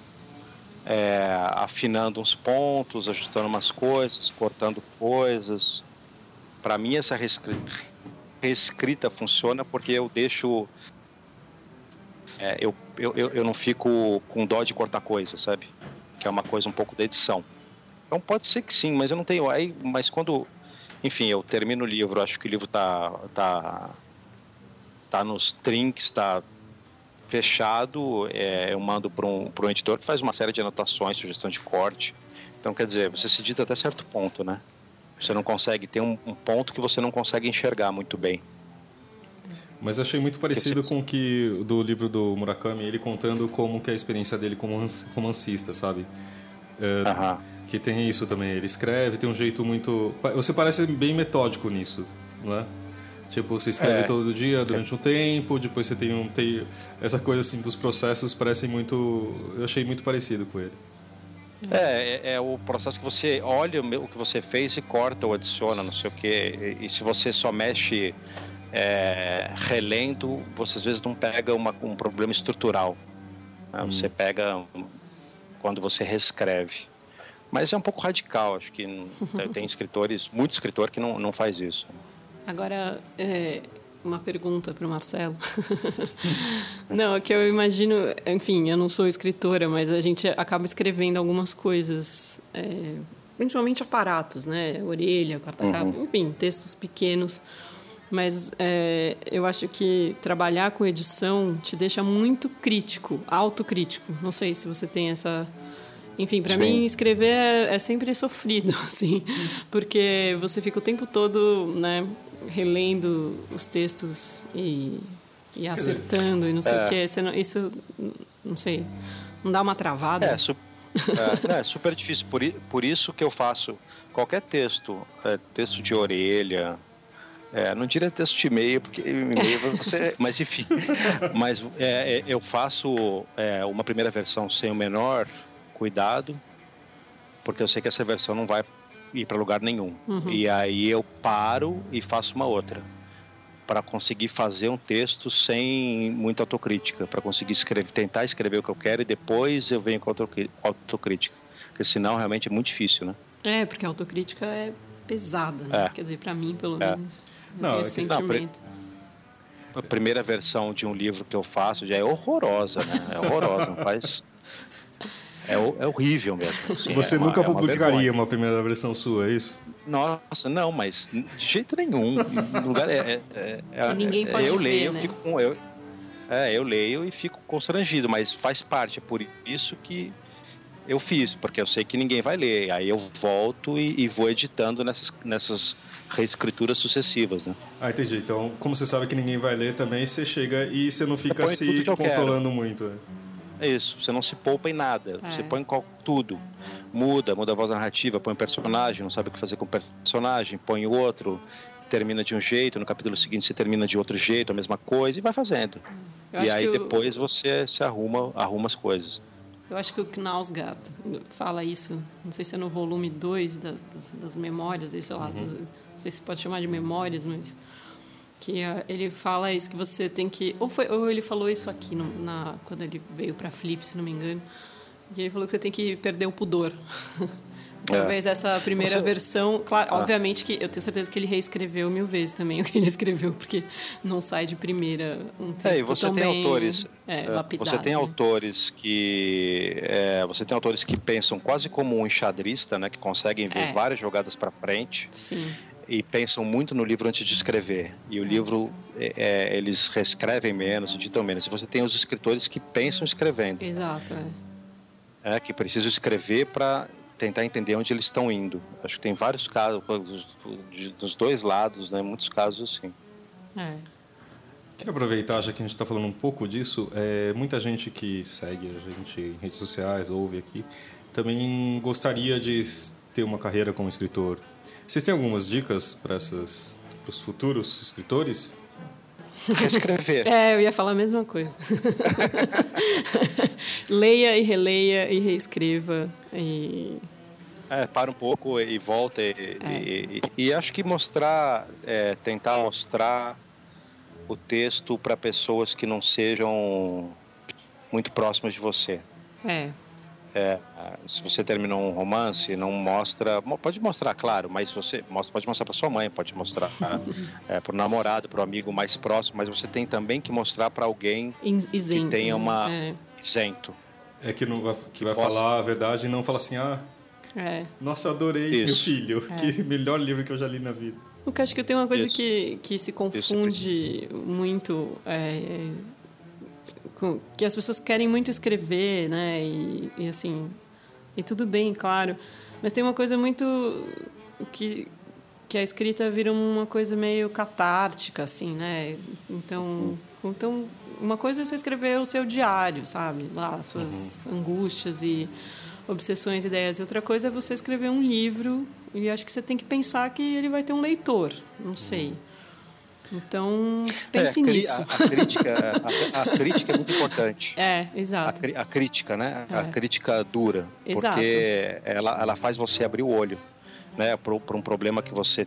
[0.87, 5.83] é, afinando uns pontos, ajustando umas coisas, cortando coisas.
[6.63, 7.19] Para mim, essa
[8.41, 10.69] reescrita funciona porque eu deixo.
[12.39, 15.69] É, eu, eu, eu não fico com dó de cortar coisa, sabe?
[16.21, 17.45] Que é uma coisa um pouco da edição.
[18.07, 19.51] Então pode ser que sim, mas eu não tenho.
[19.51, 20.47] Aí, mas quando.
[21.03, 23.91] Enfim, eu termino o livro, acho que o livro tá, tá,
[25.11, 26.43] tá nos trinks, tá
[27.29, 31.51] fechado, é, eu mando para um, um editor que faz uma série de anotações, sugestão
[31.51, 32.15] de corte.
[32.61, 34.61] Então, quer dizer, você se edita até certo ponto, né?
[35.21, 38.41] Você não consegue, tem um, um ponto que você não consegue enxergar muito bem.
[39.81, 43.91] Mas achei muito parecido com o que do livro do Murakami, ele contando como que
[43.91, 44.85] é a experiência dele como
[45.15, 46.07] romancista, sabe?
[46.81, 47.39] É, uh -huh.
[47.69, 48.51] Que tem isso também.
[48.51, 50.15] Ele escreve, tem um jeito muito.
[50.35, 52.07] Você parece bem metódico nisso,
[52.45, 52.65] não é?
[53.31, 54.03] Tipo, você escreve é.
[54.05, 56.29] todo dia durante um tempo, depois você tem um.
[56.29, 56.67] Tem,
[57.01, 59.35] essa coisa assim dos processos parecem muito.
[59.57, 60.73] Eu achei muito parecido com ele.
[61.71, 65.35] É, é, é, o processo que você olha o que você fez e corta ou
[65.35, 66.77] adiciona, não sei o quê.
[66.81, 68.15] E, e se você só mexe
[68.73, 72.97] é, relento, você às vezes não pega uma, um problema estrutural.
[73.73, 73.83] Né?
[73.83, 73.91] Hum.
[73.91, 74.65] Você pega
[75.61, 76.87] quando você reescreve.
[77.51, 78.87] Mas é um pouco radical, acho que
[79.53, 81.87] tem escritores, muito escritor que não, não faz isso.
[82.47, 83.63] Agora, é,
[84.05, 85.37] uma pergunta para o Marcelo.
[86.89, 87.95] não, é que eu imagino,
[88.27, 92.95] enfim, eu não sou escritora, mas a gente acaba escrevendo algumas coisas, é,
[93.37, 94.83] principalmente aparatos, né?
[94.85, 96.05] Orelha, quarta-capa, uhum.
[96.05, 97.43] enfim, textos pequenos.
[98.11, 104.17] Mas é, eu acho que trabalhar com edição te deixa muito crítico, autocrítico.
[104.23, 105.47] Não sei se você tem essa.
[106.19, 109.23] Enfim, para mim escrever é, é, sempre sofrido, assim,
[109.71, 112.07] porque você fica o tempo todo, né,
[112.49, 114.99] relendo os textos e,
[115.55, 116.87] e acertando e não sei é.
[116.87, 117.07] o quê.
[117.23, 117.73] Não, isso,
[118.45, 118.85] não sei,
[119.45, 120.27] não dá uma travada?
[120.27, 120.57] É, su
[121.49, 122.27] é, é super difícil.
[122.31, 123.79] Por, por isso que eu faço
[124.13, 126.79] qualquer texto, é, texto de orelha,
[127.53, 130.15] é, não diria texto de e-mail, porque e-mail você.
[130.19, 130.67] mas enfim.
[131.35, 135.29] mas é, é, eu faço é, uma primeira versão sem o menor
[135.77, 136.39] cuidado,
[137.45, 138.65] porque eu sei que essa versão não vai
[139.15, 139.95] ir para lugar nenhum.
[140.09, 140.31] Uhum.
[140.31, 142.83] E aí eu paro e faço uma outra
[143.67, 148.69] para conseguir fazer um texto sem muita autocrítica, para conseguir escrever, tentar escrever o que
[148.69, 150.15] eu quero e depois eu venho com
[150.63, 151.37] autocrítica,
[151.69, 153.15] porque senão realmente é muito difícil, né?
[153.43, 154.73] É, porque a autocrítica é
[155.07, 155.85] pesada, né?
[155.85, 155.89] É.
[155.89, 156.95] Quer dizer, para mim, pelo é.
[156.97, 157.27] menos,
[157.59, 158.61] não, tenho é esse que, sentimento.
[159.75, 163.09] Não, a primeira versão de um livro que eu faço já é horrorosa, né?
[163.15, 164.25] É horrorosa, não faz
[165.49, 166.55] é, é horrível mesmo.
[166.73, 169.55] Assim, Você é nunca uma, publicaria é uma, uma, primeira versão sua, é isso?
[169.87, 172.17] Nossa, não, mas de jeito nenhum.
[172.65, 174.99] lugar é, é, é ninguém pode eu ver, leio, né?
[174.99, 175.57] eu fico com eu,
[176.29, 180.13] é, eu leio e fico constrangido, mas faz parte, é por isso que
[180.89, 182.71] eu fiz, porque eu sei que ninguém vai ler.
[182.71, 185.77] Aí eu volto e, e vou editando nessas, nessas
[186.09, 187.55] reescrituras sucessivas, né?
[187.81, 188.17] Ah, entendi.
[188.17, 191.47] Então, como você sabe que ninguém vai ler também, você chega e você não fica
[191.49, 192.85] se controlando muito.
[192.85, 192.97] Né?
[193.61, 195.19] É isso, você não se poupa em nada.
[195.23, 195.31] É.
[195.31, 195.65] Você põe
[196.05, 196.39] tudo.
[196.93, 199.69] Muda, muda a voz narrativa, põe um personagem, não sabe o que fazer com o
[199.69, 201.41] personagem, põe outro,
[201.89, 205.19] termina de um jeito, no capítulo seguinte você termina de outro jeito, a mesma coisa,
[205.19, 205.81] e vai fazendo.
[206.33, 209.23] Eu e aí depois você se arruma, arruma as coisas.
[209.69, 210.79] Eu acho que o Knausgaard
[211.29, 215.17] fala isso, não sei se é no volume 2 da, das, das, memórias, desse, sei
[215.17, 215.33] lá, uhum.
[215.33, 217.57] do, não sei se pode chamar de memórias, mas
[218.41, 221.71] que uh, ele fala isso que você tem que ou foi ou ele falou isso
[221.71, 224.43] aqui no, na quando ele veio para Flip se não me engano
[225.17, 226.73] e ele falou que você tem que perder o pudor
[227.87, 228.31] talvez é.
[228.31, 229.03] essa primeira você...
[229.03, 229.99] versão claro ah.
[229.99, 233.33] obviamente que eu tenho certeza que ele reescreveu mil vezes também o que ele escreveu
[233.33, 233.63] porque
[234.05, 237.95] não sai de primeira um texto é, você tão tem autores é, é você tem
[237.95, 243.49] autores que é, você tem autores que pensam quase como um enxadrista né que conseguem
[243.49, 243.73] ver é.
[243.73, 245.47] várias jogadas para frente Sim
[245.89, 247.95] e pensam muito no livro antes de escrever.
[248.11, 251.47] E o livro, é, é, eles reescrevem menos, editam menos.
[251.47, 253.63] E você tem os escritores que pensam escrevendo.
[253.63, 254.15] Exato,
[255.25, 255.37] é.
[255.37, 258.61] é que precisam escrever para tentar entender onde eles estão indo.
[258.83, 259.83] Acho que tem vários casos,
[260.99, 262.03] dos dois lados, né?
[262.03, 262.93] Muitos casos assim.
[263.57, 263.77] É.
[264.77, 268.23] Queria aproveitar, já que a gente está falando um pouco disso, é, muita gente que
[268.25, 270.63] segue a gente em redes sociais, ouve aqui,
[271.15, 272.63] também gostaria de
[273.15, 274.39] ter uma carreira como escritor.
[274.87, 278.53] Vocês têm algumas dicas para os futuros escritores?
[279.47, 280.27] Reescrever.
[280.27, 281.51] É, eu ia falar a mesma coisa.
[283.91, 286.11] Leia e releia e reescreva.
[286.33, 286.99] E...
[287.69, 289.21] É, para um pouco e volta.
[289.21, 289.83] E, é.
[289.83, 293.39] e, e, e acho que mostrar, é, tentar mostrar
[294.29, 297.11] o texto para pessoas que não sejam
[297.93, 299.01] muito próximas de você.
[299.45, 299.71] É.
[300.39, 300.59] É,
[301.07, 303.41] se você terminou um romance, não mostra.
[303.41, 306.71] Pode mostrar, claro, mas você mostra, pode mostrar para sua mãe, pode mostrar
[307.49, 310.69] é, para o namorado, para o amigo mais próximo, mas você tem também que mostrar
[310.69, 312.43] para alguém isento, que tenha né?
[312.43, 312.95] uma é.
[313.19, 313.75] isento.
[314.23, 316.81] É que não vai, que vai falar a verdade e não fala assim, ah,
[317.35, 317.65] é.
[317.81, 318.67] nossa, adorei Isso.
[318.67, 319.53] meu filho, é.
[319.53, 320.99] que melhor livro que eu já li na vida.
[321.25, 325.71] Porque acho que tem uma coisa que, que se confunde muito é,
[327.37, 329.43] que as pessoas querem muito escrever, né?
[329.43, 330.51] E, e, assim,
[331.17, 332.17] e tudo bem, claro.
[332.63, 333.85] Mas tem uma coisa muito
[334.53, 334.89] que
[335.49, 338.97] que a escrita vira uma coisa meio catártica, assim, né?
[339.31, 340.65] Então, então
[341.01, 343.31] uma coisa é você escrever o seu diário, sabe?
[343.35, 344.39] Lá, suas uhum.
[344.39, 345.29] angústias e
[345.87, 346.79] obsessões, ideias.
[346.79, 350.09] E outra coisa é você escrever um livro e acho que você tem que pensar
[350.11, 351.33] que ele vai ter um leitor.
[351.61, 352.13] Não sei.
[353.13, 354.81] Então, pense é, nisso.
[354.81, 355.55] A, a crítica,
[356.13, 357.55] a, a, crítica é muito importante.
[357.59, 358.41] É, exato.
[358.55, 359.47] A, a crítica, né?
[359.51, 359.59] É.
[359.59, 360.67] A crítica dura.
[360.85, 361.15] Exato.
[361.15, 363.39] Porque ela, ela faz você abrir o olho
[363.97, 365.47] né, para um problema que você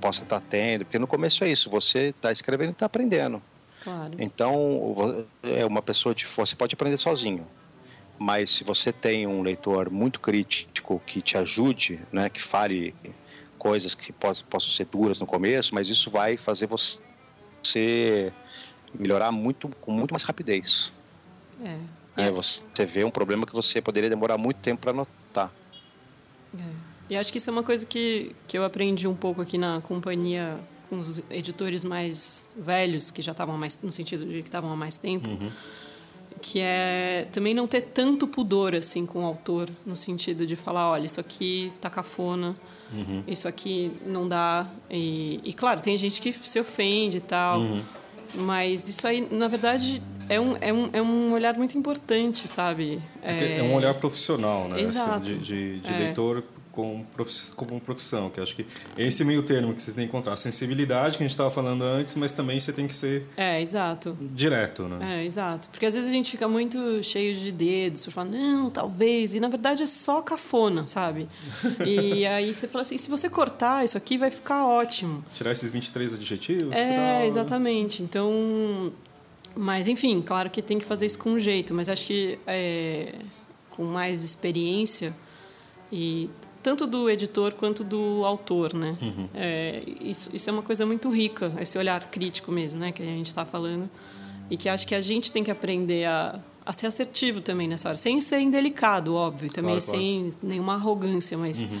[0.00, 0.84] possa estar tá tendo.
[0.84, 3.42] Porque no começo é isso, você está escrevendo e está aprendendo.
[3.82, 4.14] Claro.
[4.18, 7.46] Então, é uma pessoa de, você pode aprender sozinho.
[8.18, 12.94] Mas se você tem um leitor muito crítico que te ajude, né, que fale
[13.64, 18.30] coisas que possam, possam ser duras no começo, mas isso vai fazer você
[18.92, 20.92] melhorar muito com muito mais rapidez.
[22.14, 22.26] É.
[22.26, 25.50] é você vê um problema que você poderia demorar muito tempo para notar.
[26.54, 26.72] É.
[27.08, 29.80] E acho que isso é uma coisa que, que eu aprendi um pouco aqui na
[29.80, 30.58] companhia
[30.90, 34.76] com os editores mais velhos, que já estavam mais no sentido de que estavam há
[34.76, 35.26] mais tempo.
[35.26, 35.50] Uhum.
[36.42, 40.90] Que é também não ter tanto pudor assim com o autor, no sentido de falar,
[40.90, 42.54] olha, isso aqui tá cafona,
[42.94, 43.22] Uhum.
[43.26, 44.66] Isso aqui não dá.
[44.90, 47.60] E, e, claro, tem gente que se ofende e tal.
[47.60, 47.82] Uhum.
[48.36, 53.00] Mas isso aí, na verdade, é um, é um, é um olhar muito importante, sabe?
[53.22, 54.80] É, é um olhar profissional, né?
[54.80, 55.24] Exato.
[55.24, 55.98] Assim, de, de, de É.
[55.98, 56.42] leitor
[56.74, 58.66] como, profi- como profissão, que acho que
[58.96, 60.32] é esse meio termo que vocês têm que encontrar.
[60.32, 63.60] A sensibilidade que a gente estava falando antes, mas também você tem que ser É,
[63.62, 64.16] exato.
[64.20, 65.20] direto, né?
[65.20, 65.68] É, exato.
[65.68, 69.34] Porque às vezes a gente fica muito cheio de dedos para falar, não, talvez.
[69.34, 71.28] E na verdade é só cafona, sabe?
[71.86, 75.24] e aí você fala assim: se você cortar, isso aqui vai ficar ótimo.
[75.32, 76.74] Tirar esses 23 adjetivos.
[76.76, 78.02] É, exatamente.
[78.02, 78.92] Então.
[79.56, 83.14] Mas, enfim, claro que tem que fazer isso com jeito, mas acho que é,
[83.70, 85.14] com mais experiência,
[85.92, 86.28] e
[86.64, 88.96] tanto do editor quanto do autor, né?
[89.00, 89.28] Uhum.
[89.34, 92.90] É, isso, isso é uma coisa muito rica, esse olhar crítico mesmo, né?
[92.90, 93.88] Que a gente está falando.
[94.50, 97.88] E que acho que a gente tem que aprender a, a ser assertivo também nessa
[97.88, 100.00] hora, sem ser indelicado, óbvio, também Claro, claro.
[100.00, 101.64] sem nenhuma arrogância, mas.
[101.64, 101.80] Uhum.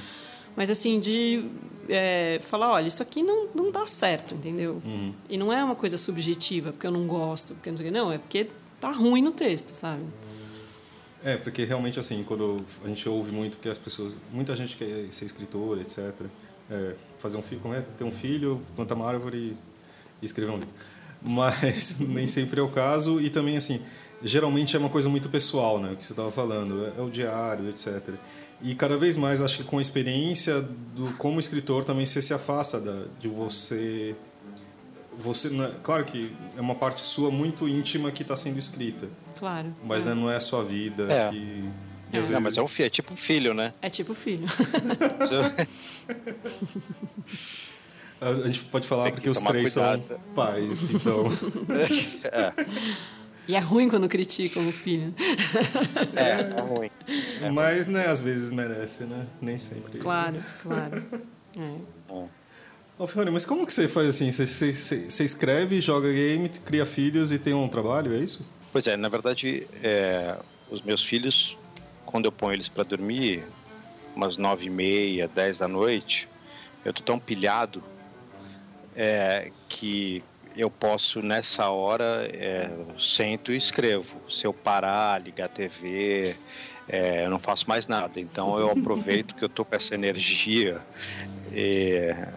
[0.54, 1.46] Mas assim, de
[1.88, 4.80] é, falar, olha, isso aqui não, não dá certo, entendeu?
[4.84, 5.12] Uhum.
[5.28, 7.90] E não é uma coisa subjetiva, porque eu não gosto, porque não.
[7.90, 10.04] Não, é porque tá ruim no texto, sabe?
[11.24, 15.06] É, porque realmente assim, quando a gente ouve muito que as pessoas, muita gente quer
[15.10, 16.14] ser escritor, etc.
[16.70, 17.80] É, fazer um filho, como é?
[17.80, 19.56] Ter um filho, plantar uma árvore
[20.20, 20.74] e escrever um livro.
[21.22, 23.80] Mas nem sempre é o caso e também assim,
[24.22, 25.92] geralmente é uma coisa muito pessoal, né?
[25.92, 28.02] O que você estava falando, é, é o diário, etc.
[28.60, 30.60] E cada vez mais acho que com a experiência
[30.94, 34.14] do como escritor também você se afasta da, de você
[35.18, 39.08] você não é- claro que é uma parte sua muito íntima que está sendo escrita
[39.38, 39.74] Claro.
[39.84, 40.10] mas é.
[40.10, 41.04] né, não é a sua vida.
[41.12, 41.30] É.
[41.30, 41.64] que-
[42.12, 42.18] É.
[42.18, 43.72] às Não, vezes- mas é, um, fi- é tipo um filho, né?
[43.82, 44.46] É tipo filho.
[48.20, 50.06] a, gente pode falar porque os três cuidado.
[50.06, 51.24] são pais, então.
[53.48, 55.12] e é ruim quando criticam o filho.
[56.16, 56.90] É, é ruim.
[57.52, 59.26] mas, né, às vezes merece, né?
[59.42, 59.98] Nem sempre.
[59.98, 61.02] Claro, claro.
[61.56, 61.74] É.
[62.96, 64.30] Ô, mas como que você faz assim?
[64.30, 68.44] Você, você, você- escreve, joga game, cria filhos e tem um trabalho, é isso?
[68.72, 70.36] Pois é, na verdade, é,
[70.70, 71.58] os meus filhos,
[72.06, 73.44] quando eu ponho eles para dormir,
[74.14, 76.28] umas nove e meia, dez da noite,
[76.84, 77.82] eu tô tão pilhado
[78.94, 80.22] é, que
[80.56, 84.20] eu posso nessa hora é, sento e escrevo.
[84.28, 86.36] Se eu parar, ligar a TV,
[86.88, 88.20] é, eu não faço mais nada.
[88.20, 90.80] Então eu aproveito que eu tô com essa energia,
[91.52, 92.28] é,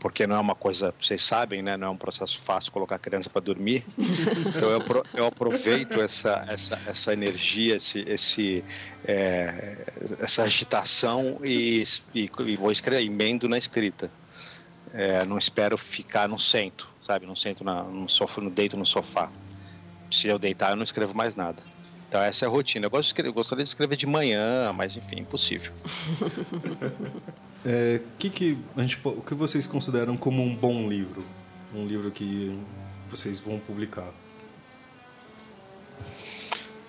[0.00, 1.76] porque não é uma coisa, vocês sabem, né?
[1.76, 3.84] Não é um processo fácil colocar a criança para dormir.
[4.48, 8.64] Então eu, eu aproveito essa, essa, essa energia, esse, esse
[9.04, 9.76] é,
[10.20, 11.82] essa agitação e,
[12.14, 14.10] e, e vou escrever, emendo na escrita.
[14.92, 17.26] É, não espero ficar, não sento, sabe?
[17.26, 19.30] Não sento na, no sofá, não deito no sofá.
[20.10, 21.62] Se eu deitar, eu não escrevo mais nada.
[22.08, 22.86] Então essa é a rotina.
[22.86, 25.72] Eu, gosto de escrever, eu gostaria de escrever de manhã, mas enfim, impossível.
[27.68, 31.22] é, que que a gente, o que vocês consideram como um bom livro?
[31.74, 32.58] Um livro que
[33.10, 34.10] vocês vão publicar?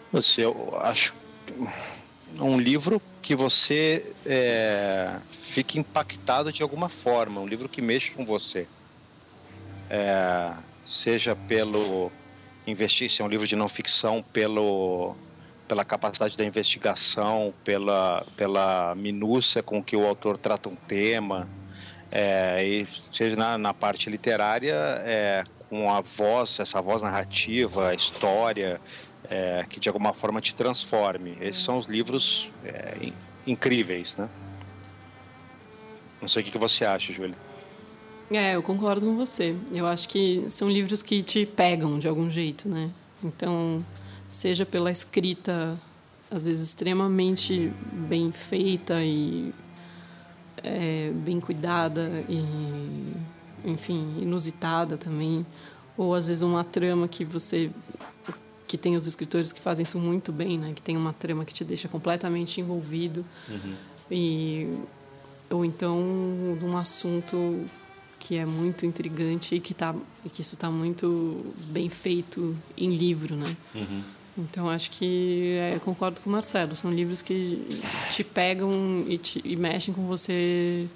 [0.09, 1.13] Você, eu acho
[2.39, 8.25] um livro que você é, fique impactado de alguma forma, um livro que mexe com
[8.25, 8.65] você.
[9.89, 10.53] É,
[10.86, 12.09] seja pelo
[12.65, 15.13] investir, se é um livro de não ficção, pelo,
[15.70, 21.47] pela capacidade da investigação, pela, pela minúcia com que o autor trata um tema,
[22.11, 24.74] é, e seja na, na parte literária,
[25.05, 28.82] é, com a voz, essa voz narrativa, a história,
[29.30, 31.38] é, que de alguma forma te transforme.
[31.39, 33.11] Esses são os livros é,
[33.45, 34.28] incríveis, né?
[36.20, 37.38] Não sei o que você acha, Júlia.
[38.32, 39.55] É, eu concordo com você.
[39.72, 42.89] Eu acho que são livros que te pegam de algum jeito, né?
[43.24, 43.86] Então,
[44.30, 45.75] seja pela escrita,
[46.30, 49.51] às vezes extremamente bem feita e
[50.63, 52.43] é, bem cuidada e,
[53.65, 55.45] enfim, inusitada também,
[55.97, 57.71] ou às vezes uma trama que você
[58.67, 60.73] que tem os escritores que fazem isso muito bem, né?
[60.75, 63.75] Que tem uma trama que te deixa completamente envolvido uhum.
[64.11, 64.77] e
[65.49, 67.65] ou então um assunto
[68.19, 72.95] que é muito intrigante e que tá e que isso está muito bem feito em
[72.95, 73.57] livro, né?
[73.73, 74.03] Uhum.
[74.40, 76.76] Então acho que é, concordo com o Marcelo.
[76.76, 77.68] São livros que
[78.10, 78.72] te pegam
[79.08, 80.88] e, te, e mexem com você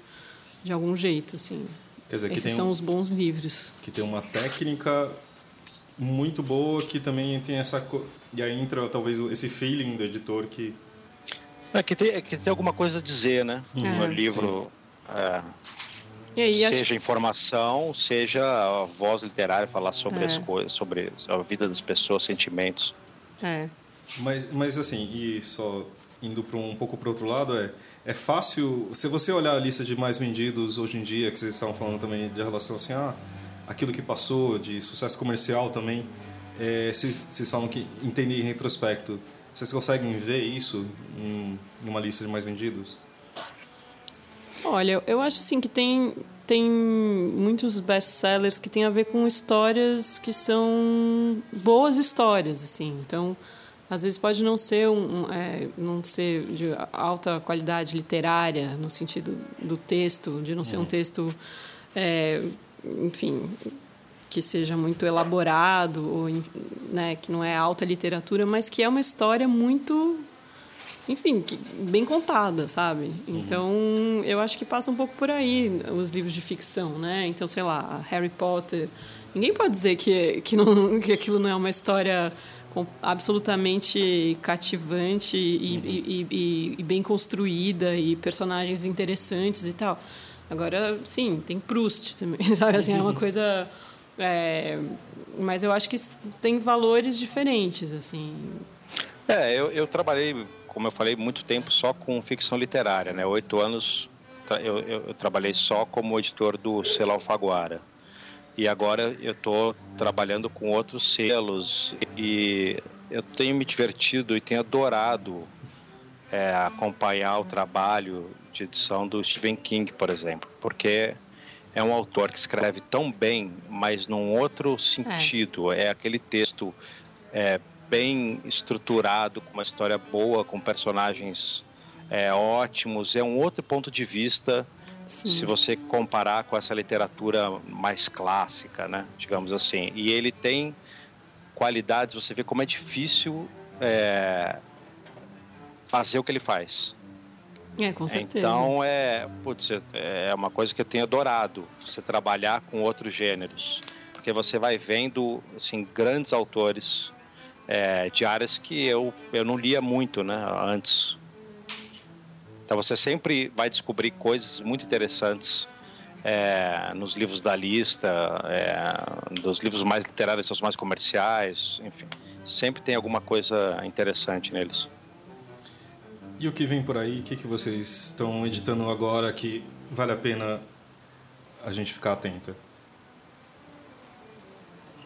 [0.62, 1.66] de algum jeito, assim.
[2.08, 3.72] Quer dizer, Esses são um, os bons livros.
[3.82, 5.10] Que tem uma técnica
[5.98, 7.86] muito boa que também tem essa
[8.36, 10.74] e aí entra talvez esse feeling do editor que
[11.72, 13.62] é que tem, é que tem alguma coisa a dizer, né?
[13.74, 13.98] Uhum.
[13.98, 14.70] No livro.
[15.08, 15.42] É,
[16.36, 16.94] aí, seja acho...
[16.94, 20.26] informação, seja a voz literária, falar sobre é.
[20.26, 22.94] as coisas, sobre a vida das pessoas, sentimentos.
[23.42, 23.68] É.
[24.18, 25.86] Mas, mas assim, e só
[26.22, 27.70] indo para um pouco para outro lado, é,
[28.06, 28.88] é fácil.
[28.92, 32.00] Se você olhar a lista de mais vendidos hoje em dia, que vocês estavam falando
[32.00, 33.14] também de relação assim, ah,
[33.66, 36.04] aquilo que passou, de sucesso comercial também,
[36.58, 39.18] é, vocês, vocês falam que entendem em retrospecto.
[39.54, 40.84] Vocês conseguem ver isso
[41.16, 42.98] em uma lista de mais vendidos?
[44.64, 46.14] Olha, eu acho assim que tem,
[46.46, 52.98] tem muitos best-sellers que têm a ver com histórias que são boas histórias, assim.
[53.06, 53.36] Então,
[53.88, 59.38] às vezes pode não ser um, é, não ser de alta qualidade literária no sentido
[59.58, 60.86] do texto, de não ser um uhum.
[60.86, 61.34] texto,
[61.94, 62.42] é,
[63.02, 63.48] enfim,
[64.28, 66.42] que seja muito elaborado, ou,
[66.92, 70.18] né, que não é alta literatura, mas que é uma história muito,
[71.08, 73.12] enfim, que, bem contada, sabe?
[73.26, 73.38] Uhum.
[73.38, 73.70] Então,
[74.24, 77.26] eu acho que passa um pouco por aí os livros de ficção, né?
[77.26, 78.88] Então, sei lá, Harry Potter.
[79.34, 82.32] Ninguém pode dizer que, que, não, que aquilo não é uma história
[83.00, 85.82] absolutamente cativante e, uhum.
[85.84, 90.02] e, e, e, bem construída e personagens interessantes e tal.
[90.50, 92.78] Agora, sim, tem Proust também, sabe?
[92.78, 93.68] Assim, é uma coisa
[94.18, 94.78] é,
[95.38, 95.96] mas eu acho que
[96.40, 98.34] tem valores diferentes, assim.
[99.26, 103.24] É, eu, eu trabalhei, como eu falei, muito tempo só com ficção literária, né?
[103.24, 104.10] Oito anos
[104.60, 107.80] eu, eu, eu trabalhei só como editor do selo Alfaguara.
[108.58, 114.60] E agora eu estou trabalhando com outros selos e eu tenho me divertido e tenho
[114.60, 115.46] adorado
[116.30, 121.14] é, acompanhar o trabalho de edição do Stephen King, por exemplo, porque
[121.74, 125.72] é um autor que escreve tão bem, mas num outro sentido.
[125.72, 126.72] É, é aquele texto
[127.32, 127.60] é,
[127.94, 131.64] bem estruturado, com uma história boa, com personagens
[132.10, 133.14] é, ótimos.
[133.14, 134.66] É um outro ponto de vista
[135.06, 135.28] Sim.
[135.28, 139.06] se você comparar com essa literatura mais clássica, né?
[139.16, 139.92] Digamos assim.
[139.94, 140.74] E ele tem
[141.54, 142.16] qualidades.
[142.16, 143.48] Você vê como é difícil
[143.80, 144.58] é,
[145.84, 146.96] fazer o que ele faz.
[147.78, 148.38] É, com certeza.
[148.38, 153.82] Então é, putz, é uma coisa que eu tenho adorado, você trabalhar com outros gêneros,
[154.12, 157.13] porque você vai vendo assim grandes autores
[157.66, 161.18] é, de áreas que eu, eu não lia muito, né, antes.
[162.64, 165.68] Então você sempre vai descobrir coisas muito interessantes
[166.22, 168.08] é, nos livros da lista,
[168.44, 172.06] é, dos livros mais literários aos mais comerciais, enfim,
[172.44, 174.88] sempre tem alguma coisa interessante neles.
[176.38, 177.20] E o que vem por aí?
[177.20, 180.60] O que, que vocês estão editando agora que vale a pena
[181.64, 182.56] a gente ficar atento?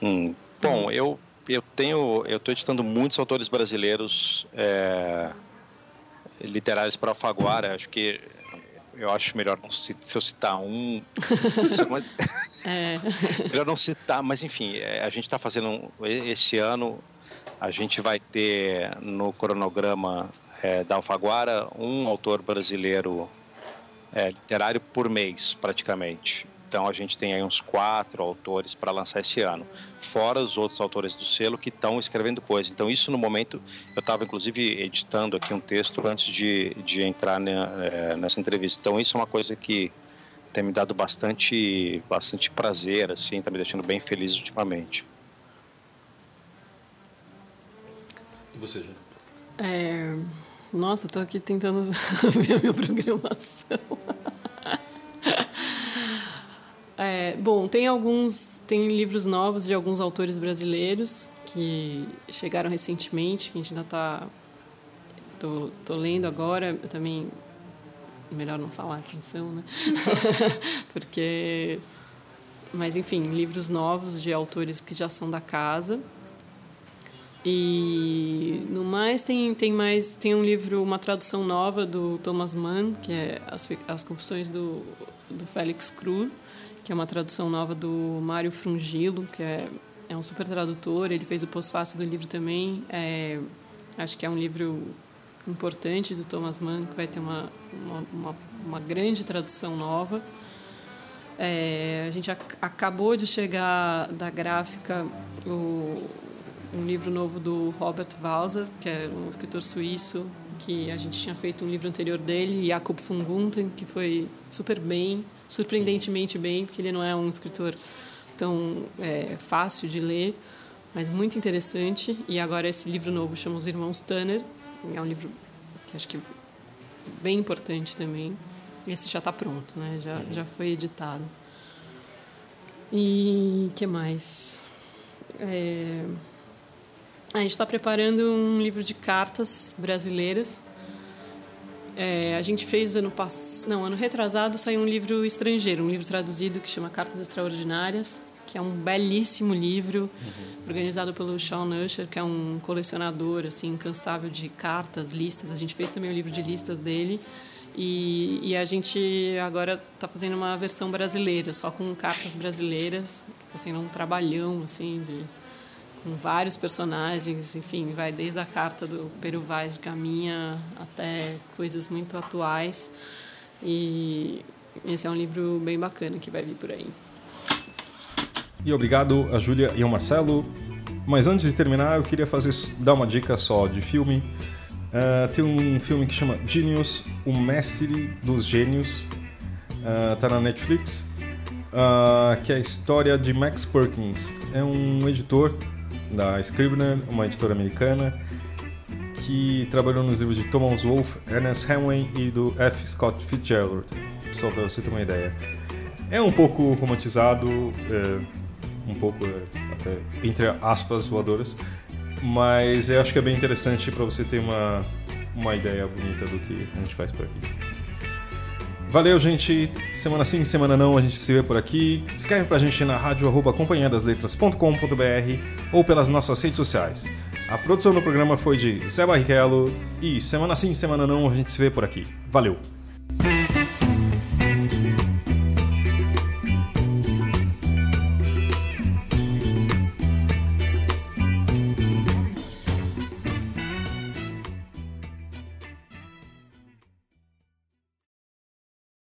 [0.01, 1.19] Hum, bom, eu
[1.49, 5.33] eu tenho eu estou editando muitos autores brasileiros é,
[6.41, 7.75] literários para Alfaguara.
[7.75, 8.21] Acho que
[8.95, 11.03] eu acho melhor não se, se eu citar um.
[12.67, 12.99] é.
[13.49, 16.99] melhor não citar, mas enfim, é, a gente está fazendo esse ano.
[17.61, 20.31] A gente vai ter no cronograma
[20.63, 23.29] é, da Alfaguara um autor brasileiro
[24.13, 26.47] é, literário por mês, praticamente.
[26.69, 29.67] Então a gente tem aí uns quatro autores para lançar esse ano,
[29.99, 32.71] fora os outros autores do selo que estão escrevendo coisas.
[32.71, 33.61] Então isso no momento
[33.97, 38.81] eu estava inclusive editando aqui um texto antes de, de entrar é, nessa entrevista.
[38.81, 39.91] Então isso é uma coisa que
[40.53, 45.07] tem me dado bastante bastante prazer, assim, está me deixando bem feliz ultimamente.
[48.55, 48.95] E você, Júlia?
[49.57, 50.19] É...
[50.71, 51.91] Nossa, estou aqui tentando
[52.31, 53.79] ver a minha programação.
[57.39, 63.63] Bom, tem alguns, tem livros novos de alguns autores brasileiros que chegaram recentemente, que a
[63.63, 64.27] gente ainda está,
[65.39, 67.29] tô, tô lendo agora, eu também
[68.31, 69.65] melhor não falar quem são, né?
[70.93, 71.79] Porque,
[72.73, 76.01] mas enfim, livros novos de autores que já são da casa.
[77.45, 82.95] E no mais tem tem mais tem um livro, uma tradução nova do Thomas Mann,
[82.95, 84.85] que é as, as confissões do
[85.31, 86.31] do Félix Krug
[86.89, 89.69] que é uma tradução nova do Mário Frungilo, que é,
[90.09, 91.13] é um super tradutor.
[91.13, 92.83] Ele fez o pós-fácil do livro também.
[92.89, 93.39] É,
[93.99, 94.83] acho que é um livro
[95.47, 100.23] importante do Thomas Mann, que vai ter uma, uma, uma, uma grande tradução nova.
[101.39, 105.07] É, a gente ac acabou de chegar da gráfica
[105.47, 106.09] o,
[106.75, 110.25] um livro novo do Robert Walser, que é um escritor suíço,
[110.61, 114.81] que a gente tinha feito um livro anterior dele, Jakob von Gunther, que foi super
[114.81, 117.75] bem surpreendentemente bem, porque ele não é um escritor
[118.37, 120.39] tão é, fácil de ler,
[120.95, 122.19] mas muito interessante.
[122.29, 124.43] E agora esse livro novo chama Os Irmãos Tanner,
[124.95, 125.31] é um livro
[125.87, 126.21] que acho que
[127.23, 128.37] bem importante também.
[128.87, 130.01] Esse já está pronto, né?
[130.03, 131.25] Já já foi editado.
[132.93, 134.61] E que mais?
[135.39, 136.05] É...
[137.35, 140.63] A gente está preparando um livro de cartas brasileiras
[141.99, 146.07] é, a gente fez ano passado, não, ano retrasado saiu um livro estrangeiro, um livro
[146.07, 150.69] traduzido que chama Cartas Extraordinárias, que é um belíssimo livro uhum.
[150.69, 155.51] organizado pelo Sean Usher, que é um colecionador assim incansável de cartas, listas.
[155.51, 157.21] A gente fez também o um livro de listas dele.
[157.77, 163.27] E, e a gente agora está fazendo uma versão brasileira, só com cartas brasileiras.
[163.47, 165.25] Está sendo um trabalhão assim de
[166.03, 171.89] com vários personagens, enfim, vai desde a carta do Peru Vaz de Caminha até coisas
[171.89, 172.93] muito atuais.
[173.63, 174.45] E
[174.85, 176.87] esse é um livro bem bacana que vai vir por aí.
[178.65, 180.45] E obrigado a Júlia e ao Marcelo.
[181.07, 184.23] Mas antes de terminar, eu queria fazer dar uma dica só de filme.
[184.89, 189.05] Uh, tem um filme que chama Genius, o mestre dos gênios.
[189.81, 191.07] Uh, tá na Netflix.
[191.73, 194.33] Uh, que é a história de Max Perkins.
[194.53, 195.55] É um editor
[196.11, 198.19] da Scribner, uma editora americana,
[199.21, 202.89] que trabalhou nos livros de Thomas Wolfe, Ernest Hemingway e do F.
[202.89, 203.85] Scott Fitzgerald,
[204.33, 205.35] só para você ter uma ideia.
[206.11, 209.43] É um pouco romantizado, é, um pouco é,
[209.73, 211.57] até entre aspas voadoras,
[212.23, 214.85] mas eu acho que é bem interessante para você ter uma,
[215.37, 217.68] uma ideia bonita do que a gente faz por aqui.
[218.91, 219.71] Valeu, gente.
[219.93, 222.03] Semana sim, semana não, a gente se vê por aqui.
[222.17, 224.57] Escreve pra gente na rádio acompanhadasletras.com.br
[225.73, 227.07] ou pelas nossas redes sociais.
[227.49, 231.53] A produção do programa foi de Zé Barrichello e semana sim, semana não, a gente
[231.53, 232.07] se vê por aqui.
[232.31, 232.57] Valeu!